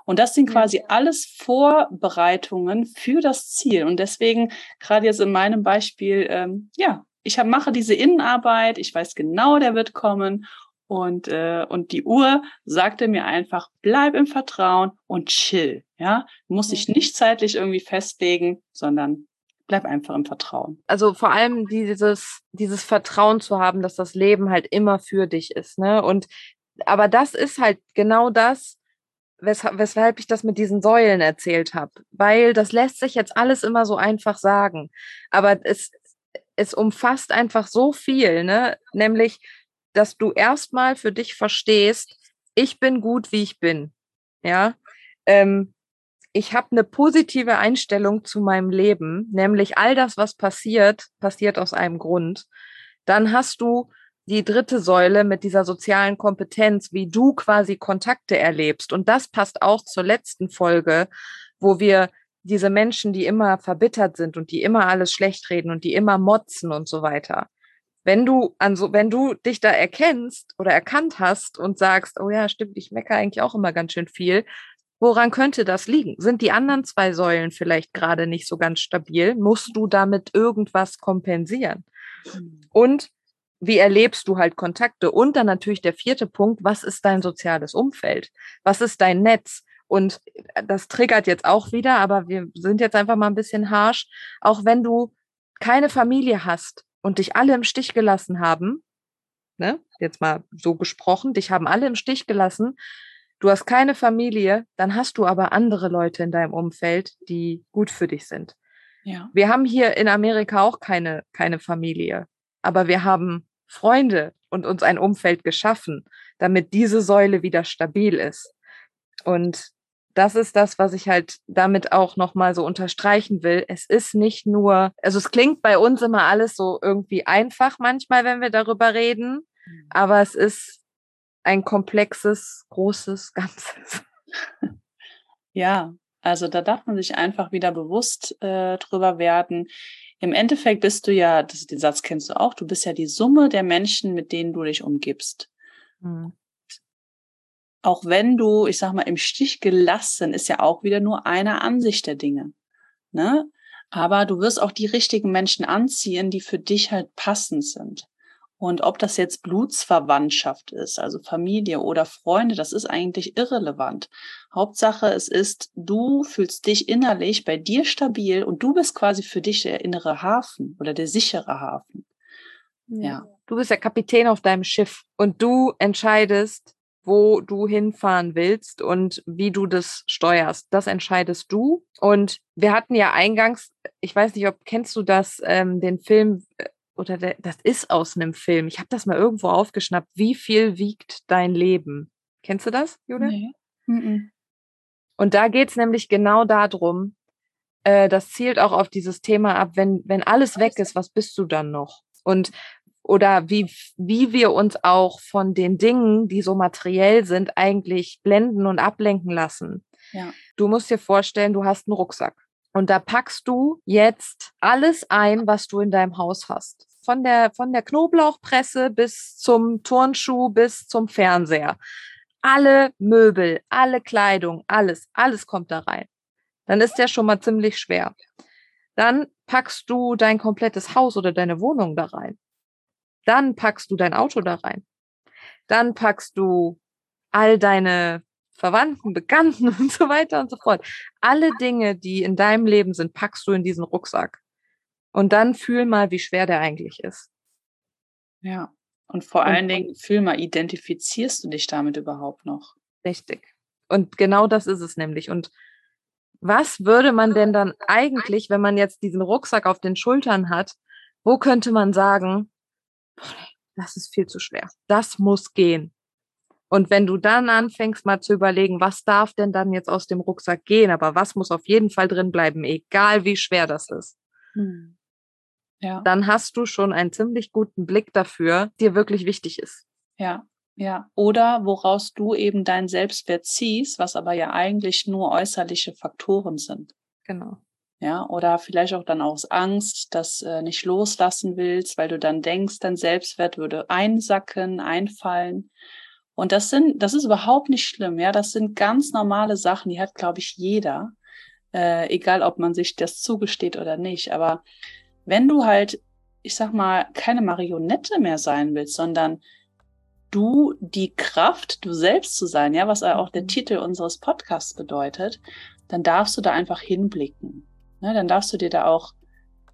Und 0.06 0.20
das 0.20 0.36
sind 0.36 0.48
quasi 0.48 0.84
alles 0.88 1.26
Vorbereitungen 1.26 2.86
für 2.86 3.20
das 3.20 3.50
Ziel. 3.50 3.86
Und 3.86 3.98
deswegen, 3.98 4.52
gerade 4.80 5.08
jetzt 5.08 5.22
in 5.22 5.32
meinem 5.32 5.64
Beispiel, 5.64 6.28
ähm, 6.30 6.70
ja, 6.78 7.04
ich 7.24 7.40
hab, 7.40 7.48
mache 7.48 7.72
diese 7.72 7.96
Innenarbeit, 7.96 8.78
ich 8.78 8.94
weiß 8.94 9.16
genau, 9.16 9.58
der 9.58 9.74
wird 9.74 9.94
kommen. 9.94 10.46
Und, 10.86 11.28
äh, 11.28 11.66
und 11.68 11.94
die 11.94 12.04
Uhr 12.04 12.44
sagte 12.64 13.08
mir 13.08 13.26
einfach, 13.26 13.72
bleib 13.82 14.14
im 14.14 14.28
Vertrauen 14.28 14.92
und 15.08 15.30
chill. 15.30 15.84
Ja, 15.98 16.28
muss 16.48 16.70
sich 16.70 16.88
nicht 16.88 17.16
zeitlich 17.16 17.56
irgendwie 17.56 17.80
festlegen, 17.80 18.62
sondern 18.72 19.26
bleib 19.68 19.86
einfach 19.86 20.16
im 20.16 20.26
Vertrauen. 20.26 20.82
Also 20.88 21.14
vor 21.14 21.32
allem 21.32 21.68
dieses, 21.68 22.42
dieses 22.52 22.84
Vertrauen 22.84 23.42
zu 23.42 23.60
haben, 23.60 23.82
dass 23.82 23.96
das 23.96 24.14
Leben 24.14 24.50
halt 24.50 24.68
immer 24.68 25.00
für 25.00 25.28
dich 25.28 25.56
ist, 25.56 25.80
ne? 25.80 26.04
Und 26.04 26.28
aber 26.86 27.08
das 27.08 27.34
ist 27.34 27.58
halt 27.58 27.80
genau 27.94 28.30
das, 28.30 28.78
weshalb, 29.40 29.78
weshalb 29.78 30.20
ich 30.20 30.28
das 30.28 30.44
mit 30.44 30.58
diesen 30.58 30.82
Säulen 30.82 31.22
erzählt 31.22 31.74
habe. 31.74 31.92
Weil 32.12 32.54
das 32.54 32.72
lässt 32.72 33.00
sich 33.00 33.16
jetzt 33.16 33.38
alles 33.38 33.64
immer 33.64 33.86
so 33.86 33.96
einfach 33.96 34.38
sagen. 34.38 34.90
Aber 35.32 35.60
es, 35.64 35.92
es 36.56 36.74
umfasst 36.74 37.32
einfach 37.32 37.68
so 37.68 37.94
viel, 37.94 38.44
ne? 38.44 38.78
Nämlich, 38.94 39.40
dass 39.94 40.18
du 40.18 40.32
erstmal 40.32 40.96
für 40.96 41.12
dich 41.12 41.36
verstehst, 41.36 42.18
ich 42.56 42.80
bin 42.80 43.02
gut, 43.02 43.32
wie 43.32 43.44
ich 43.44 43.60
bin. 43.60 43.94
Ja. 44.44 44.76
Ähm, 45.26 45.75
ich 46.36 46.54
habe 46.54 46.68
eine 46.72 46.84
positive 46.84 47.58
Einstellung 47.58 48.26
zu 48.26 48.42
meinem 48.42 48.70
Leben, 48.70 49.30
nämlich 49.32 49.78
all 49.78 49.96
das, 49.96 50.18
was 50.18 50.34
passiert, 50.34 51.06
passiert 51.22 51.58
aus 51.58 51.72
einem 51.72 51.98
Grund. 51.98 52.46
Dann 53.06 53.32
hast 53.32 53.62
du 53.62 53.90
die 54.26 54.44
dritte 54.44 54.82
Säule 54.82 55.24
mit 55.24 55.46
dieser 55.46 55.64
sozialen 55.64 56.18
Kompetenz, 56.18 56.92
wie 56.92 57.08
du 57.08 57.34
quasi 57.36 57.78
Kontakte 57.78 58.38
erlebst. 58.38 58.92
Und 58.92 59.08
das 59.08 59.30
passt 59.30 59.62
auch 59.62 59.86
zur 59.86 60.04
letzten 60.04 60.50
Folge, 60.50 61.08
wo 61.62 61.80
wir 61.80 62.10
diese 62.44 62.70
Menschen, 62.70 63.14
die 63.14 63.26
immer 63.26 63.58
verbittert 63.58 64.18
sind 64.18 64.36
und 64.36 64.52
die 64.52 64.62
immer 64.62 64.88
alles 64.88 65.14
schlecht 65.14 65.50
reden 65.50 65.72
und 65.72 65.86
die 65.86 65.94
immer 65.94 66.18
motzen 66.18 66.74
und 66.74 66.90
so 66.90 67.02
weiter. 67.02 67.48
Wenn 68.04 68.26
du 68.26 68.56
an 68.60 68.76
so, 68.76 68.92
wenn 68.92 69.10
du 69.10 69.36
dich 69.36 69.62
da 69.62 69.70
erkennst 69.70 70.54
oder 70.58 70.72
erkannt 70.72 71.18
hast 71.18 71.58
und 71.58 71.78
sagst, 71.78 72.20
oh 72.20 72.30
ja, 72.30 72.50
stimmt, 72.50 72.76
ich 72.76 72.92
meckere 72.92 73.16
eigentlich 73.16 73.42
auch 73.42 73.56
immer 73.56 73.72
ganz 73.72 73.94
schön 73.94 74.10
viel, 74.10 74.44
Woran 75.00 75.32
könnte 75.32 75.66
das 75.66 75.88
liegen? 75.88 76.16
Sind 76.18 76.42
die 76.42 76.52
anderen 76.52 76.84
zwei 76.84 77.14
Säulen 77.14 77.52
vielleicht 77.52 77.94
gerade 77.94 78.28
nicht 78.28 78.48
so 78.48 78.58
ganz 78.58 78.80
stabil? 78.80 79.36
Musst 79.36 79.76
du 79.76 79.88
damit 79.88 80.32
irgendwas 80.34 81.00
kompensieren? 81.00 81.84
Hm. 82.32 82.62
Und 82.72 83.10
wie 83.60 83.78
erlebst 83.78 84.28
du 84.28 84.38
halt 84.38 84.56
Kontakte? 84.56 85.12
Und 85.12 85.36
dann 85.36 85.46
natürlich 85.46 85.82
der 85.82 85.94
vierte 85.94 86.28
Punkt, 86.28 86.64
was 86.64 86.84
ist 86.84 87.04
dein 87.06 87.22
soziales 87.22 87.74
Umfeld? 87.74 88.30
Was 88.64 88.82
ist 88.82 89.02
dein 89.02 89.22
Netz? 89.22 89.64
Und 89.88 90.20
äh, 90.34 90.64
das 90.66 90.88
triggert 90.88 91.28
jetzt 91.28 91.46
auch 91.46 91.72
wieder, 91.72 91.98
aber 91.98 92.28
wir 92.28 92.48
sind 92.54 92.82
jetzt 92.82 92.96
einfach 92.96 93.16
mal 93.16 93.28
ein 93.28 93.36
bisschen 93.36 93.70
harsh. 93.70 94.08
Auch 94.42 94.66
wenn 94.66 94.84
du 94.84 95.14
keine 95.60 95.90
Familie 95.90 96.46
hast 96.46 96.86
und 97.02 97.18
dich 97.18 97.36
alle 97.36 97.54
im 97.54 97.64
Stich 97.64 97.94
gelassen 97.94 98.40
haben, 98.40 98.84
ne, 99.58 99.80
jetzt 100.00 100.22
mal 100.22 100.44
so 100.52 100.76
gesprochen, 100.76 101.34
dich 101.34 101.52
haben 101.52 101.68
alle 101.68 101.88
im 101.88 101.96
Stich 101.96 102.28
gelassen, 102.28 102.76
Du 103.40 103.50
hast 103.50 103.66
keine 103.66 103.96
Familie, 103.96 104.66
dann 104.78 104.96
hast 104.96 105.18
du 105.18 105.26
aber 105.26 105.52
andere 105.52 105.90
Leute 105.90 106.24
in 106.24 106.32
deinem 106.32 106.54
Umfeld, 106.54 107.14
die 107.28 107.64
gut 107.72 107.92
für 107.92 108.08
dich 108.08 108.28
sind. 108.28 108.56
Ja. 109.04 109.30
Wir 109.34 109.50
haben 109.50 109.66
hier 109.66 109.98
in 109.98 110.08
Amerika 110.08 110.62
auch 110.62 110.80
keine, 110.80 111.24
keine 111.32 111.60
Familie, 111.60 112.28
aber 112.62 112.88
wir 112.88 113.04
haben 113.04 113.48
Freunde 113.68 114.34
und 114.50 114.66
uns 114.66 114.84
ein 114.84 114.98
Umfeld 114.98 115.44
geschaffen, 115.44 116.06
damit 116.38 116.74
diese 116.74 117.02
Säule 117.02 117.44
wieder 117.44 117.64
stabil 117.64 118.16
ist. 118.16 118.54
Und 119.24 119.70
das 120.16 120.36
ist 120.36 120.56
das, 120.56 120.80
was 120.80 120.94
ich 120.94 121.10
halt 121.10 121.38
damit 121.46 121.92
auch 121.92 122.16
nochmal 122.16 122.56
so 122.56 122.66
unterstreichen 122.66 123.44
will. 123.44 123.66
Es 123.68 123.86
ist 123.86 124.16
nicht 124.16 124.48
nur, 124.48 124.94
also 125.04 125.18
es 125.18 125.30
klingt 125.30 125.62
bei 125.62 125.78
uns 125.78 126.02
immer 126.02 126.24
alles 126.24 126.56
so 126.56 126.80
irgendwie 126.82 127.28
einfach 127.28 127.78
manchmal, 127.80 128.24
wenn 128.24 128.40
wir 128.40 128.50
darüber 128.50 128.94
reden, 128.94 129.42
mhm. 129.66 129.88
aber 129.90 130.22
es 130.22 130.34
ist 130.34 130.85
ein 131.46 131.64
komplexes, 131.64 132.66
großes 132.70 133.34
Ganzes. 133.34 134.04
Ja, 135.54 135.94
also 136.22 136.48
da 136.48 136.62
darf 136.62 136.86
man 136.86 136.96
sich 136.96 137.16
einfach 137.16 137.52
wieder 137.52 137.72
bewusst 137.72 138.36
äh, 138.42 138.78
drüber 138.78 139.20
werden. 139.20 139.68
Im 140.20 140.34
Endeffekt 140.34 140.82
bist 140.82 141.08
du 141.08 141.14
ja, 141.14 141.44
das, 141.44 141.66
den 141.66 141.80
Satz 141.80 142.02
kennst 142.02 142.30
du 142.30 142.40
auch, 142.40 142.54
du 142.54 142.66
bist 142.66 142.86
ja 142.86 142.94
die 142.94 143.08
Summe 143.08 143.48
der 143.48 143.64
Menschen, 143.64 144.14
mit 144.14 144.32
denen 144.32 144.54
du 144.54 144.64
dich 144.64 144.84
umgibst. 144.84 145.50
Mhm. 146.00 146.34
Auch 147.84 148.04
wenn 148.06 148.36
du, 148.36 148.66
ich 148.66 148.80
sag 148.80 148.94
mal, 148.94 149.04
im 149.04 149.18
Stich 149.18 149.60
gelassen, 149.60 150.34
ist 150.34 150.48
ja 150.48 150.60
auch 150.60 150.84
wieder 150.84 151.00
nur 151.00 151.28
eine 151.28 151.62
Ansicht 151.62 152.08
der 152.08 152.16
Dinge. 152.16 152.52
Ne? 153.12 153.46
Aber 153.92 154.26
du 154.26 154.40
wirst 154.40 154.60
auch 154.60 154.72
die 154.72 154.88
richtigen 154.88 155.32
Menschen 155.32 155.64
anziehen, 155.64 156.32
die 156.32 156.42
für 156.42 156.58
dich 156.58 156.92
halt 156.92 157.16
passend 157.16 157.64
sind. 157.64 158.08
Und 158.66 158.82
ob 158.82 158.98
das 158.98 159.18
jetzt 159.18 159.44
Blutsverwandtschaft 159.44 160.72
ist, 160.72 160.98
also 160.98 161.20
Familie 161.22 161.82
oder 161.82 162.04
Freunde, 162.04 162.56
das 162.56 162.74
ist 162.74 162.88
eigentlich 162.88 163.38
irrelevant. 163.38 164.10
Hauptsache, 164.56 165.06
es 165.06 165.28
ist, 165.28 165.70
du 165.76 166.24
fühlst 166.24 166.66
dich 166.66 166.90
innerlich 166.90 167.46
bei 167.46 167.58
dir 167.58 167.86
stabil 167.86 168.44
und 168.44 168.64
du 168.64 168.74
bist 168.74 168.96
quasi 168.96 169.22
für 169.22 169.40
dich 169.40 169.62
der 169.62 169.86
innere 169.86 170.24
Hafen 170.24 170.76
oder 170.80 170.96
der 170.96 171.06
sichere 171.06 171.60
Hafen. 171.62 172.08
Ja. 172.88 173.28
Du 173.46 173.56
bist 173.56 173.70
der 173.70 173.78
Kapitän 173.78 174.26
auf 174.26 174.42
deinem 174.42 174.64
Schiff 174.64 175.04
und 175.16 175.44
du 175.44 175.74
entscheidest, 175.78 176.76
wo 177.04 177.42
du 177.42 177.68
hinfahren 177.68 178.34
willst 178.34 178.82
und 178.82 179.22
wie 179.28 179.52
du 179.52 179.68
das 179.68 180.04
steuerst. 180.08 180.66
Das 180.72 180.88
entscheidest 180.88 181.52
du. 181.52 181.86
Und 182.00 182.40
wir 182.56 182.74
hatten 182.74 182.96
ja 182.96 183.14
eingangs, 183.14 183.72
ich 184.02 184.16
weiß 184.16 184.34
nicht, 184.34 184.48
ob 184.48 184.58
kennst 184.66 184.96
du 184.96 185.04
das, 185.04 185.40
ähm, 185.46 185.80
den 185.82 186.00
Film 186.00 186.48
äh, 186.58 186.66
oder 186.96 187.18
der, 187.18 187.36
das 187.40 187.58
ist 187.64 187.90
aus 187.90 188.16
einem 188.16 188.34
Film. 188.34 188.68
Ich 188.68 188.80
habe 188.80 188.88
das 188.90 189.06
mal 189.06 189.18
irgendwo 189.18 189.50
aufgeschnappt. 189.50 190.08
Wie 190.14 190.36
viel 190.36 190.78
wiegt 190.78 191.20
dein 191.28 191.54
Leben? 191.54 192.12
Kennst 192.44 192.66
du 192.66 192.72
das, 192.72 192.98
Julia? 193.08 193.28
Nee. 193.28 193.52
Und 195.18 195.34
da 195.34 195.48
geht's 195.48 195.76
nämlich 195.76 196.10
genau 196.10 196.46
darum, 196.46 197.16
äh, 197.84 198.10
das 198.10 198.30
zielt 198.30 198.60
auch 198.60 198.72
auf 198.72 198.90
dieses 198.90 199.22
Thema 199.22 199.56
ab, 199.56 199.72
wenn, 199.76 200.02
wenn 200.06 200.24
alles 200.24 200.58
weg 200.60 200.78
ist, 200.78 200.96
was 200.96 201.10
bist 201.10 201.38
du 201.38 201.46
dann 201.46 201.72
noch? 201.72 202.02
Und 202.24 202.52
oder 203.04 203.50
wie, 203.50 203.72
wie 203.98 204.34
wir 204.34 204.52
uns 204.52 204.84
auch 204.84 205.20
von 205.20 205.54
den 205.54 205.78
Dingen, 205.78 206.28
die 206.28 206.42
so 206.42 206.56
materiell 206.56 207.24
sind, 207.24 207.56
eigentlich 207.56 208.20
blenden 208.24 208.66
und 208.66 208.80
ablenken 208.80 209.32
lassen. 209.32 209.86
Ja. 210.12 210.34
Du 210.56 210.68
musst 210.68 210.90
dir 210.90 210.98
vorstellen, 210.98 211.54
du 211.54 211.66
hast 211.66 211.88
einen 211.88 211.94
Rucksack. 211.94 212.36
Und 212.76 212.90
da 212.90 213.00
packst 213.00 213.48
du 213.48 213.82
jetzt 213.86 214.52
alles 214.60 215.10
ein, 215.10 215.48
was 215.48 215.68
du 215.68 215.80
in 215.80 215.92
deinem 215.92 216.18
Haus 216.18 216.50
hast. 216.50 216.86
Von 217.06 217.24
der, 217.24 217.52
von 217.56 217.72
der 217.72 217.82
Knoblauchpresse 217.82 218.90
bis 218.90 219.38
zum 219.38 219.82
Turnschuh 219.82 220.50
bis 220.50 220.86
zum 220.86 221.08
Fernseher. 221.08 221.78
Alle 222.42 222.92
Möbel, 222.98 223.62
alle 223.70 224.02
Kleidung, 224.02 224.66
alles, 224.68 225.08
alles 225.14 225.48
kommt 225.48 225.72
da 225.72 225.80
rein. 225.80 226.08
Dann 226.66 226.82
ist 226.82 226.96
der 226.96 227.08
schon 227.08 227.26
mal 227.26 227.40
ziemlich 227.40 227.80
schwer. 227.80 228.14
Dann 228.96 229.28
packst 229.46 229.90
du 229.90 230.18
dein 230.18 230.38
komplettes 230.38 230.96
Haus 230.96 231.16
oder 231.16 231.32
deine 231.32 231.62
Wohnung 231.62 231.96
da 231.96 232.06
rein. 232.06 232.38
Dann 233.24 233.56
packst 233.56 233.90
du 233.90 233.96
dein 233.96 234.14
Auto 234.14 234.42
da 234.42 234.56
rein. 234.56 234.86
Dann 235.68 235.94
packst 235.94 236.38
du 236.38 236.78
all 237.32 237.58
deine 237.58 238.22
Verwandten, 238.56 239.14
Bekannten 239.14 239.68
und 239.80 239.92
so 239.92 240.10
weiter 240.10 240.40
und 240.40 240.50
so 240.50 240.58
fort. 240.58 240.86
Alle 241.22 241.52
Dinge, 241.60 241.96
die 241.96 242.24
in 242.24 242.36
deinem 242.36 242.66
Leben 242.66 242.94
sind, 242.94 243.14
packst 243.14 243.46
du 243.48 243.52
in 243.52 243.64
diesen 243.64 243.84
Rucksack. 243.84 244.42
Und 245.12 245.32
dann 245.32 245.54
fühl 245.54 245.86
mal, 245.86 246.12
wie 246.12 246.20
schwer 246.20 246.46
der 246.46 246.60
eigentlich 246.60 247.00
ist. 247.04 247.30
Ja. 248.42 248.74
Und 249.08 249.24
vor 249.24 249.42
und, 249.42 249.48
allen 249.48 249.68
Dingen, 249.68 249.96
fühl 249.96 250.22
mal, 250.22 250.40
identifizierst 250.40 251.44
du 251.44 251.50
dich 251.50 251.68
damit 251.68 251.96
überhaupt 251.96 252.46
noch? 252.46 252.76
Richtig. 253.06 253.56
Und 253.88 254.18
genau 254.18 254.48
das 254.48 254.68
ist 254.68 254.82
es 254.82 254.98
nämlich. 254.98 255.30
Und 255.30 255.52
was 256.42 256.84
würde 256.84 257.12
man 257.12 257.34
denn 257.34 257.54
dann 257.54 257.74
eigentlich, 257.88 258.50
wenn 258.50 258.62
man 258.62 258.78
jetzt 258.78 259.04
diesen 259.04 259.22
Rucksack 259.22 259.66
auf 259.66 259.80
den 259.80 259.96
Schultern 259.96 260.50
hat, 260.50 260.74
wo 261.24 261.38
könnte 261.38 261.72
man 261.72 261.94
sagen, 261.94 262.52
das 263.76 263.96
ist 263.96 264.14
viel 264.14 264.28
zu 264.28 264.40
schwer. 264.40 264.70
Das 264.88 265.18
muss 265.18 265.54
gehen. 265.54 265.95
Und 266.68 266.90
wenn 266.90 267.06
du 267.06 267.18
dann 267.18 267.50
anfängst 267.50 268.06
mal 268.06 268.22
zu 268.22 268.34
überlegen, 268.34 268.80
was 268.82 269.04
darf 269.04 269.34
denn 269.34 269.52
dann 269.52 269.72
jetzt 269.72 269.88
aus 269.90 270.08
dem 270.08 270.20
Rucksack 270.20 270.66
gehen, 270.66 270.92
aber 270.92 271.16
was 271.16 271.36
muss 271.36 271.52
auf 271.52 271.68
jeden 271.68 271.90
Fall 271.90 272.08
drin 272.08 272.32
bleiben, 272.32 272.64
egal 272.64 273.24
wie 273.24 273.38
schwer 273.38 273.68
das 273.68 273.90
ist, 273.90 274.18
hm. 274.54 274.98
ja. 275.80 276.02
dann 276.02 276.28
hast 276.28 276.58
du 276.58 276.66
schon 276.66 276.92
einen 276.92 277.14
ziemlich 277.14 277.52
guten 277.52 277.86
Blick 277.86 278.12
dafür, 278.14 278.72
dir 278.80 278.96
wirklich 278.96 279.26
wichtig 279.26 279.60
ist. 279.60 279.86
Ja, 280.18 280.44
ja. 280.76 281.10
Oder 281.16 281.62
woraus 281.64 282.14
du 282.14 282.34
eben 282.34 282.64
deinen 282.64 282.88
Selbstwert 282.88 283.46
ziehst, 283.46 284.00
was 284.00 284.16
aber 284.16 284.34
ja 284.34 284.52
eigentlich 284.52 285.06
nur 285.08 285.32
äußerliche 285.32 285.94
Faktoren 285.94 286.58
sind. 286.58 286.94
Genau. 287.26 287.58
Ja, 288.02 288.28
oder 288.28 288.60
vielleicht 288.60 288.94
auch 288.94 289.06
dann 289.06 289.22
aus 289.22 289.50
Angst, 289.50 290.14
das 290.14 290.42
äh, 290.42 290.62
nicht 290.62 290.84
loslassen 290.84 291.56
willst, 291.56 291.98
weil 291.98 292.10
du 292.10 292.20
dann 292.20 292.42
denkst, 292.42 292.80
dein 292.80 292.98
Selbstwert 292.98 293.58
würde 293.58 293.90
einsacken, 293.90 294.82
einfallen. 294.82 295.72
Und 296.36 296.52
das 296.52 296.70
sind, 296.70 297.02
das 297.02 297.14
ist 297.14 297.24
überhaupt 297.24 297.70
nicht 297.70 297.88
schlimm, 297.88 298.20
ja. 298.20 298.32
Das 298.32 298.52
sind 298.52 298.76
ganz 298.76 299.12
normale 299.14 299.58
Sachen, 299.58 299.90
die 299.90 300.00
hat, 300.00 300.16
glaube 300.16 300.40
ich, 300.40 300.56
jeder. 300.58 301.12
Äh, 301.74 302.14
egal, 302.14 302.42
ob 302.42 302.60
man 302.60 302.74
sich 302.74 302.96
das 302.96 303.22
zugesteht 303.22 303.78
oder 303.78 303.98
nicht. 303.98 304.34
Aber 304.34 304.64
wenn 305.26 305.48
du 305.48 305.66
halt, 305.66 306.00
ich 306.42 306.56
sag 306.56 306.74
mal, 306.74 307.08
keine 307.14 307.42
Marionette 307.42 308.20
mehr 308.20 308.38
sein 308.38 308.76
willst, 308.76 308.96
sondern 308.96 309.42
du 310.32 310.74
die 310.80 311.14
Kraft, 311.16 311.84
du 311.86 311.94
selbst 311.94 312.36
zu 312.36 312.46
sein, 312.46 312.74
ja, 312.74 312.88
was 312.88 313.04
auch 313.04 313.30
der 313.30 313.44
mhm. 313.44 313.48
Titel 313.48 313.78
unseres 313.78 314.18
Podcasts 314.18 314.74
bedeutet, 314.74 315.40
dann 315.88 316.04
darfst 316.04 316.36
du 316.38 316.42
da 316.42 316.52
einfach 316.52 316.82
hinblicken. 316.82 317.66
Ne? 318.02 318.14
Dann 318.14 318.28
darfst 318.28 318.52
du 318.52 318.58
dir 318.58 318.70
da 318.70 318.86
auch 318.86 319.14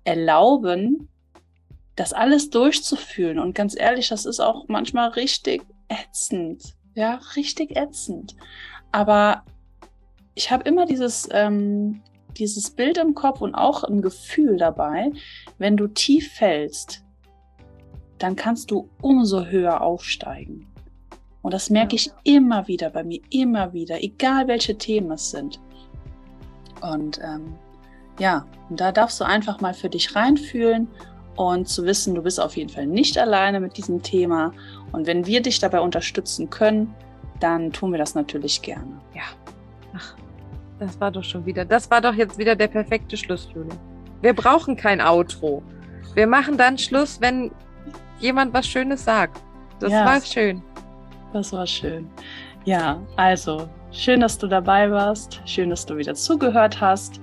erlauben, 0.04 1.10
das 1.96 2.14
alles 2.14 2.50
durchzufühlen. 2.50 3.40
Und 3.40 3.56
ganz 3.56 3.76
ehrlich, 3.78 4.10
das 4.10 4.26
ist 4.26 4.40
auch 4.40 4.66
manchmal 4.68 5.10
richtig 5.10 5.64
ätzend. 5.92 6.76
Ja, 6.96 7.20
richtig 7.36 7.76
ätzend. 7.76 8.36
Aber 8.92 9.44
ich 10.36 10.52
habe 10.52 10.64
immer 10.64 10.86
dieses, 10.86 11.28
ähm, 11.32 12.02
dieses 12.38 12.72
Bild 12.72 12.98
im 12.98 13.14
Kopf 13.14 13.42
und 13.42 13.56
auch 13.56 13.84
ein 13.84 14.02
Gefühl 14.02 14.58
dabei, 14.58 15.12
wenn 15.58 15.78
du 15.78 15.88
tief 15.88 16.34
fällst, 16.34 17.04
dann 18.18 18.36
kannst 18.36 18.72
du 18.72 18.90
umso 19.02 19.46
höher 19.46 19.82
aufsteigen. 19.82 20.68
Und 21.42 21.54
das 21.54 21.70
merke 21.70 21.96
ich 21.96 22.12
immer 22.24 22.68
wieder 22.68 22.92
bei 22.92 23.04
mir, 23.04 23.20
immer 23.32 23.74
wieder, 23.74 24.04
egal 24.04 24.48
welche 24.48 24.78
Themen 24.78 25.12
es 25.12 25.32
sind. 25.32 25.60
Und 26.82 27.20
ähm, 27.24 27.56
ja, 28.20 28.46
und 28.70 28.80
da 28.80 28.92
darfst 28.92 29.20
du 29.20 29.24
einfach 29.24 29.60
mal 29.62 29.74
für 29.74 29.90
dich 29.90 30.16
reinfühlen 30.16 30.88
und 31.36 31.68
zu 31.68 31.86
wissen, 31.86 32.16
du 32.16 32.22
bist 32.22 32.40
auf 32.40 32.58
jeden 32.58 32.70
Fall 32.70 32.86
nicht 32.86 33.18
alleine 33.18 33.60
mit 33.60 33.78
diesem 33.78 34.02
Thema. 34.02 34.54
Und 34.92 35.08
wenn 35.08 35.26
wir 35.26 35.42
dich 35.42 35.60
dabei 35.60 35.80
unterstützen 35.80 36.50
können, 36.50 36.94
dann 37.40 37.72
tun 37.72 37.92
wir 37.92 38.00
das 38.00 38.16
natürlich 38.16 38.62
gerne. 38.62 39.00
Ja. 39.14 39.24
Ach, 39.96 40.16
das 40.80 41.00
war 41.00 41.12
doch 41.12 41.24
schon 41.24 41.46
wieder, 41.46 41.66
das 41.66 41.90
war 41.90 42.02
doch 42.02 42.14
jetzt 42.14 42.38
wieder 42.38 42.56
der 42.56 42.68
perfekte 42.68 43.18
Schluss, 43.18 43.50
Julia. 43.54 43.76
Wir 44.22 44.34
brauchen 44.34 44.76
kein 44.76 45.02
Outro. 45.02 45.64
Wir 46.14 46.28
machen 46.28 46.58
dann 46.58 46.78
Schluss, 46.78 47.20
wenn 47.22 47.52
jemand 48.20 48.54
was 48.54 48.68
Schönes 48.68 49.04
sagt. 49.04 49.42
Das 49.80 49.92
ja, 49.92 50.06
war 50.06 50.22
schön. 50.22 50.62
Das 51.34 51.52
war 51.54 51.66
schön. 51.66 52.08
Ja, 52.66 53.02
also 53.16 53.68
schön, 53.92 54.20
dass 54.20 54.38
du 54.38 54.48
dabei 54.48 54.92
warst. 54.92 55.42
Schön, 55.46 55.72
dass 55.72 55.86
du 55.86 55.98
wieder 55.98 56.14
zugehört 56.14 56.80
hast. 56.80 57.20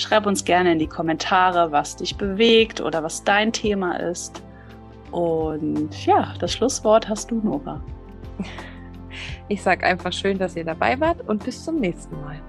Schreib 0.00 0.24
uns 0.24 0.46
gerne 0.46 0.72
in 0.72 0.78
die 0.78 0.86
Kommentare, 0.86 1.72
was 1.72 1.96
dich 1.96 2.16
bewegt 2.16 2.80
oder 2.80 3.02
was 3.02 3.22
dein 3.22 3.52
Thema 3.52 3.96
ist. 3.96 4.42
Und 5.10 6.06
ja, 6.06 6.32
das 6.38 6.52
Schlusswort 6.52 7.06
hast 7.06 7.30
du, 7.30 7.34
Nora. 7.36 7.82
Ich 9.48 9.62
sage 9.62 9.84
einfach 9.84 10.12
schön, 10.12 10.38
dass 10.38 10.56
ihr 10.56 10.64
dabei 10.64 10.98
wart 11.00 11.28
und 11.28 11.44
bis 11.44 11.64
zum 11.64 11.80
nächsten 11.80 12.18
Mal. 12.22 12.40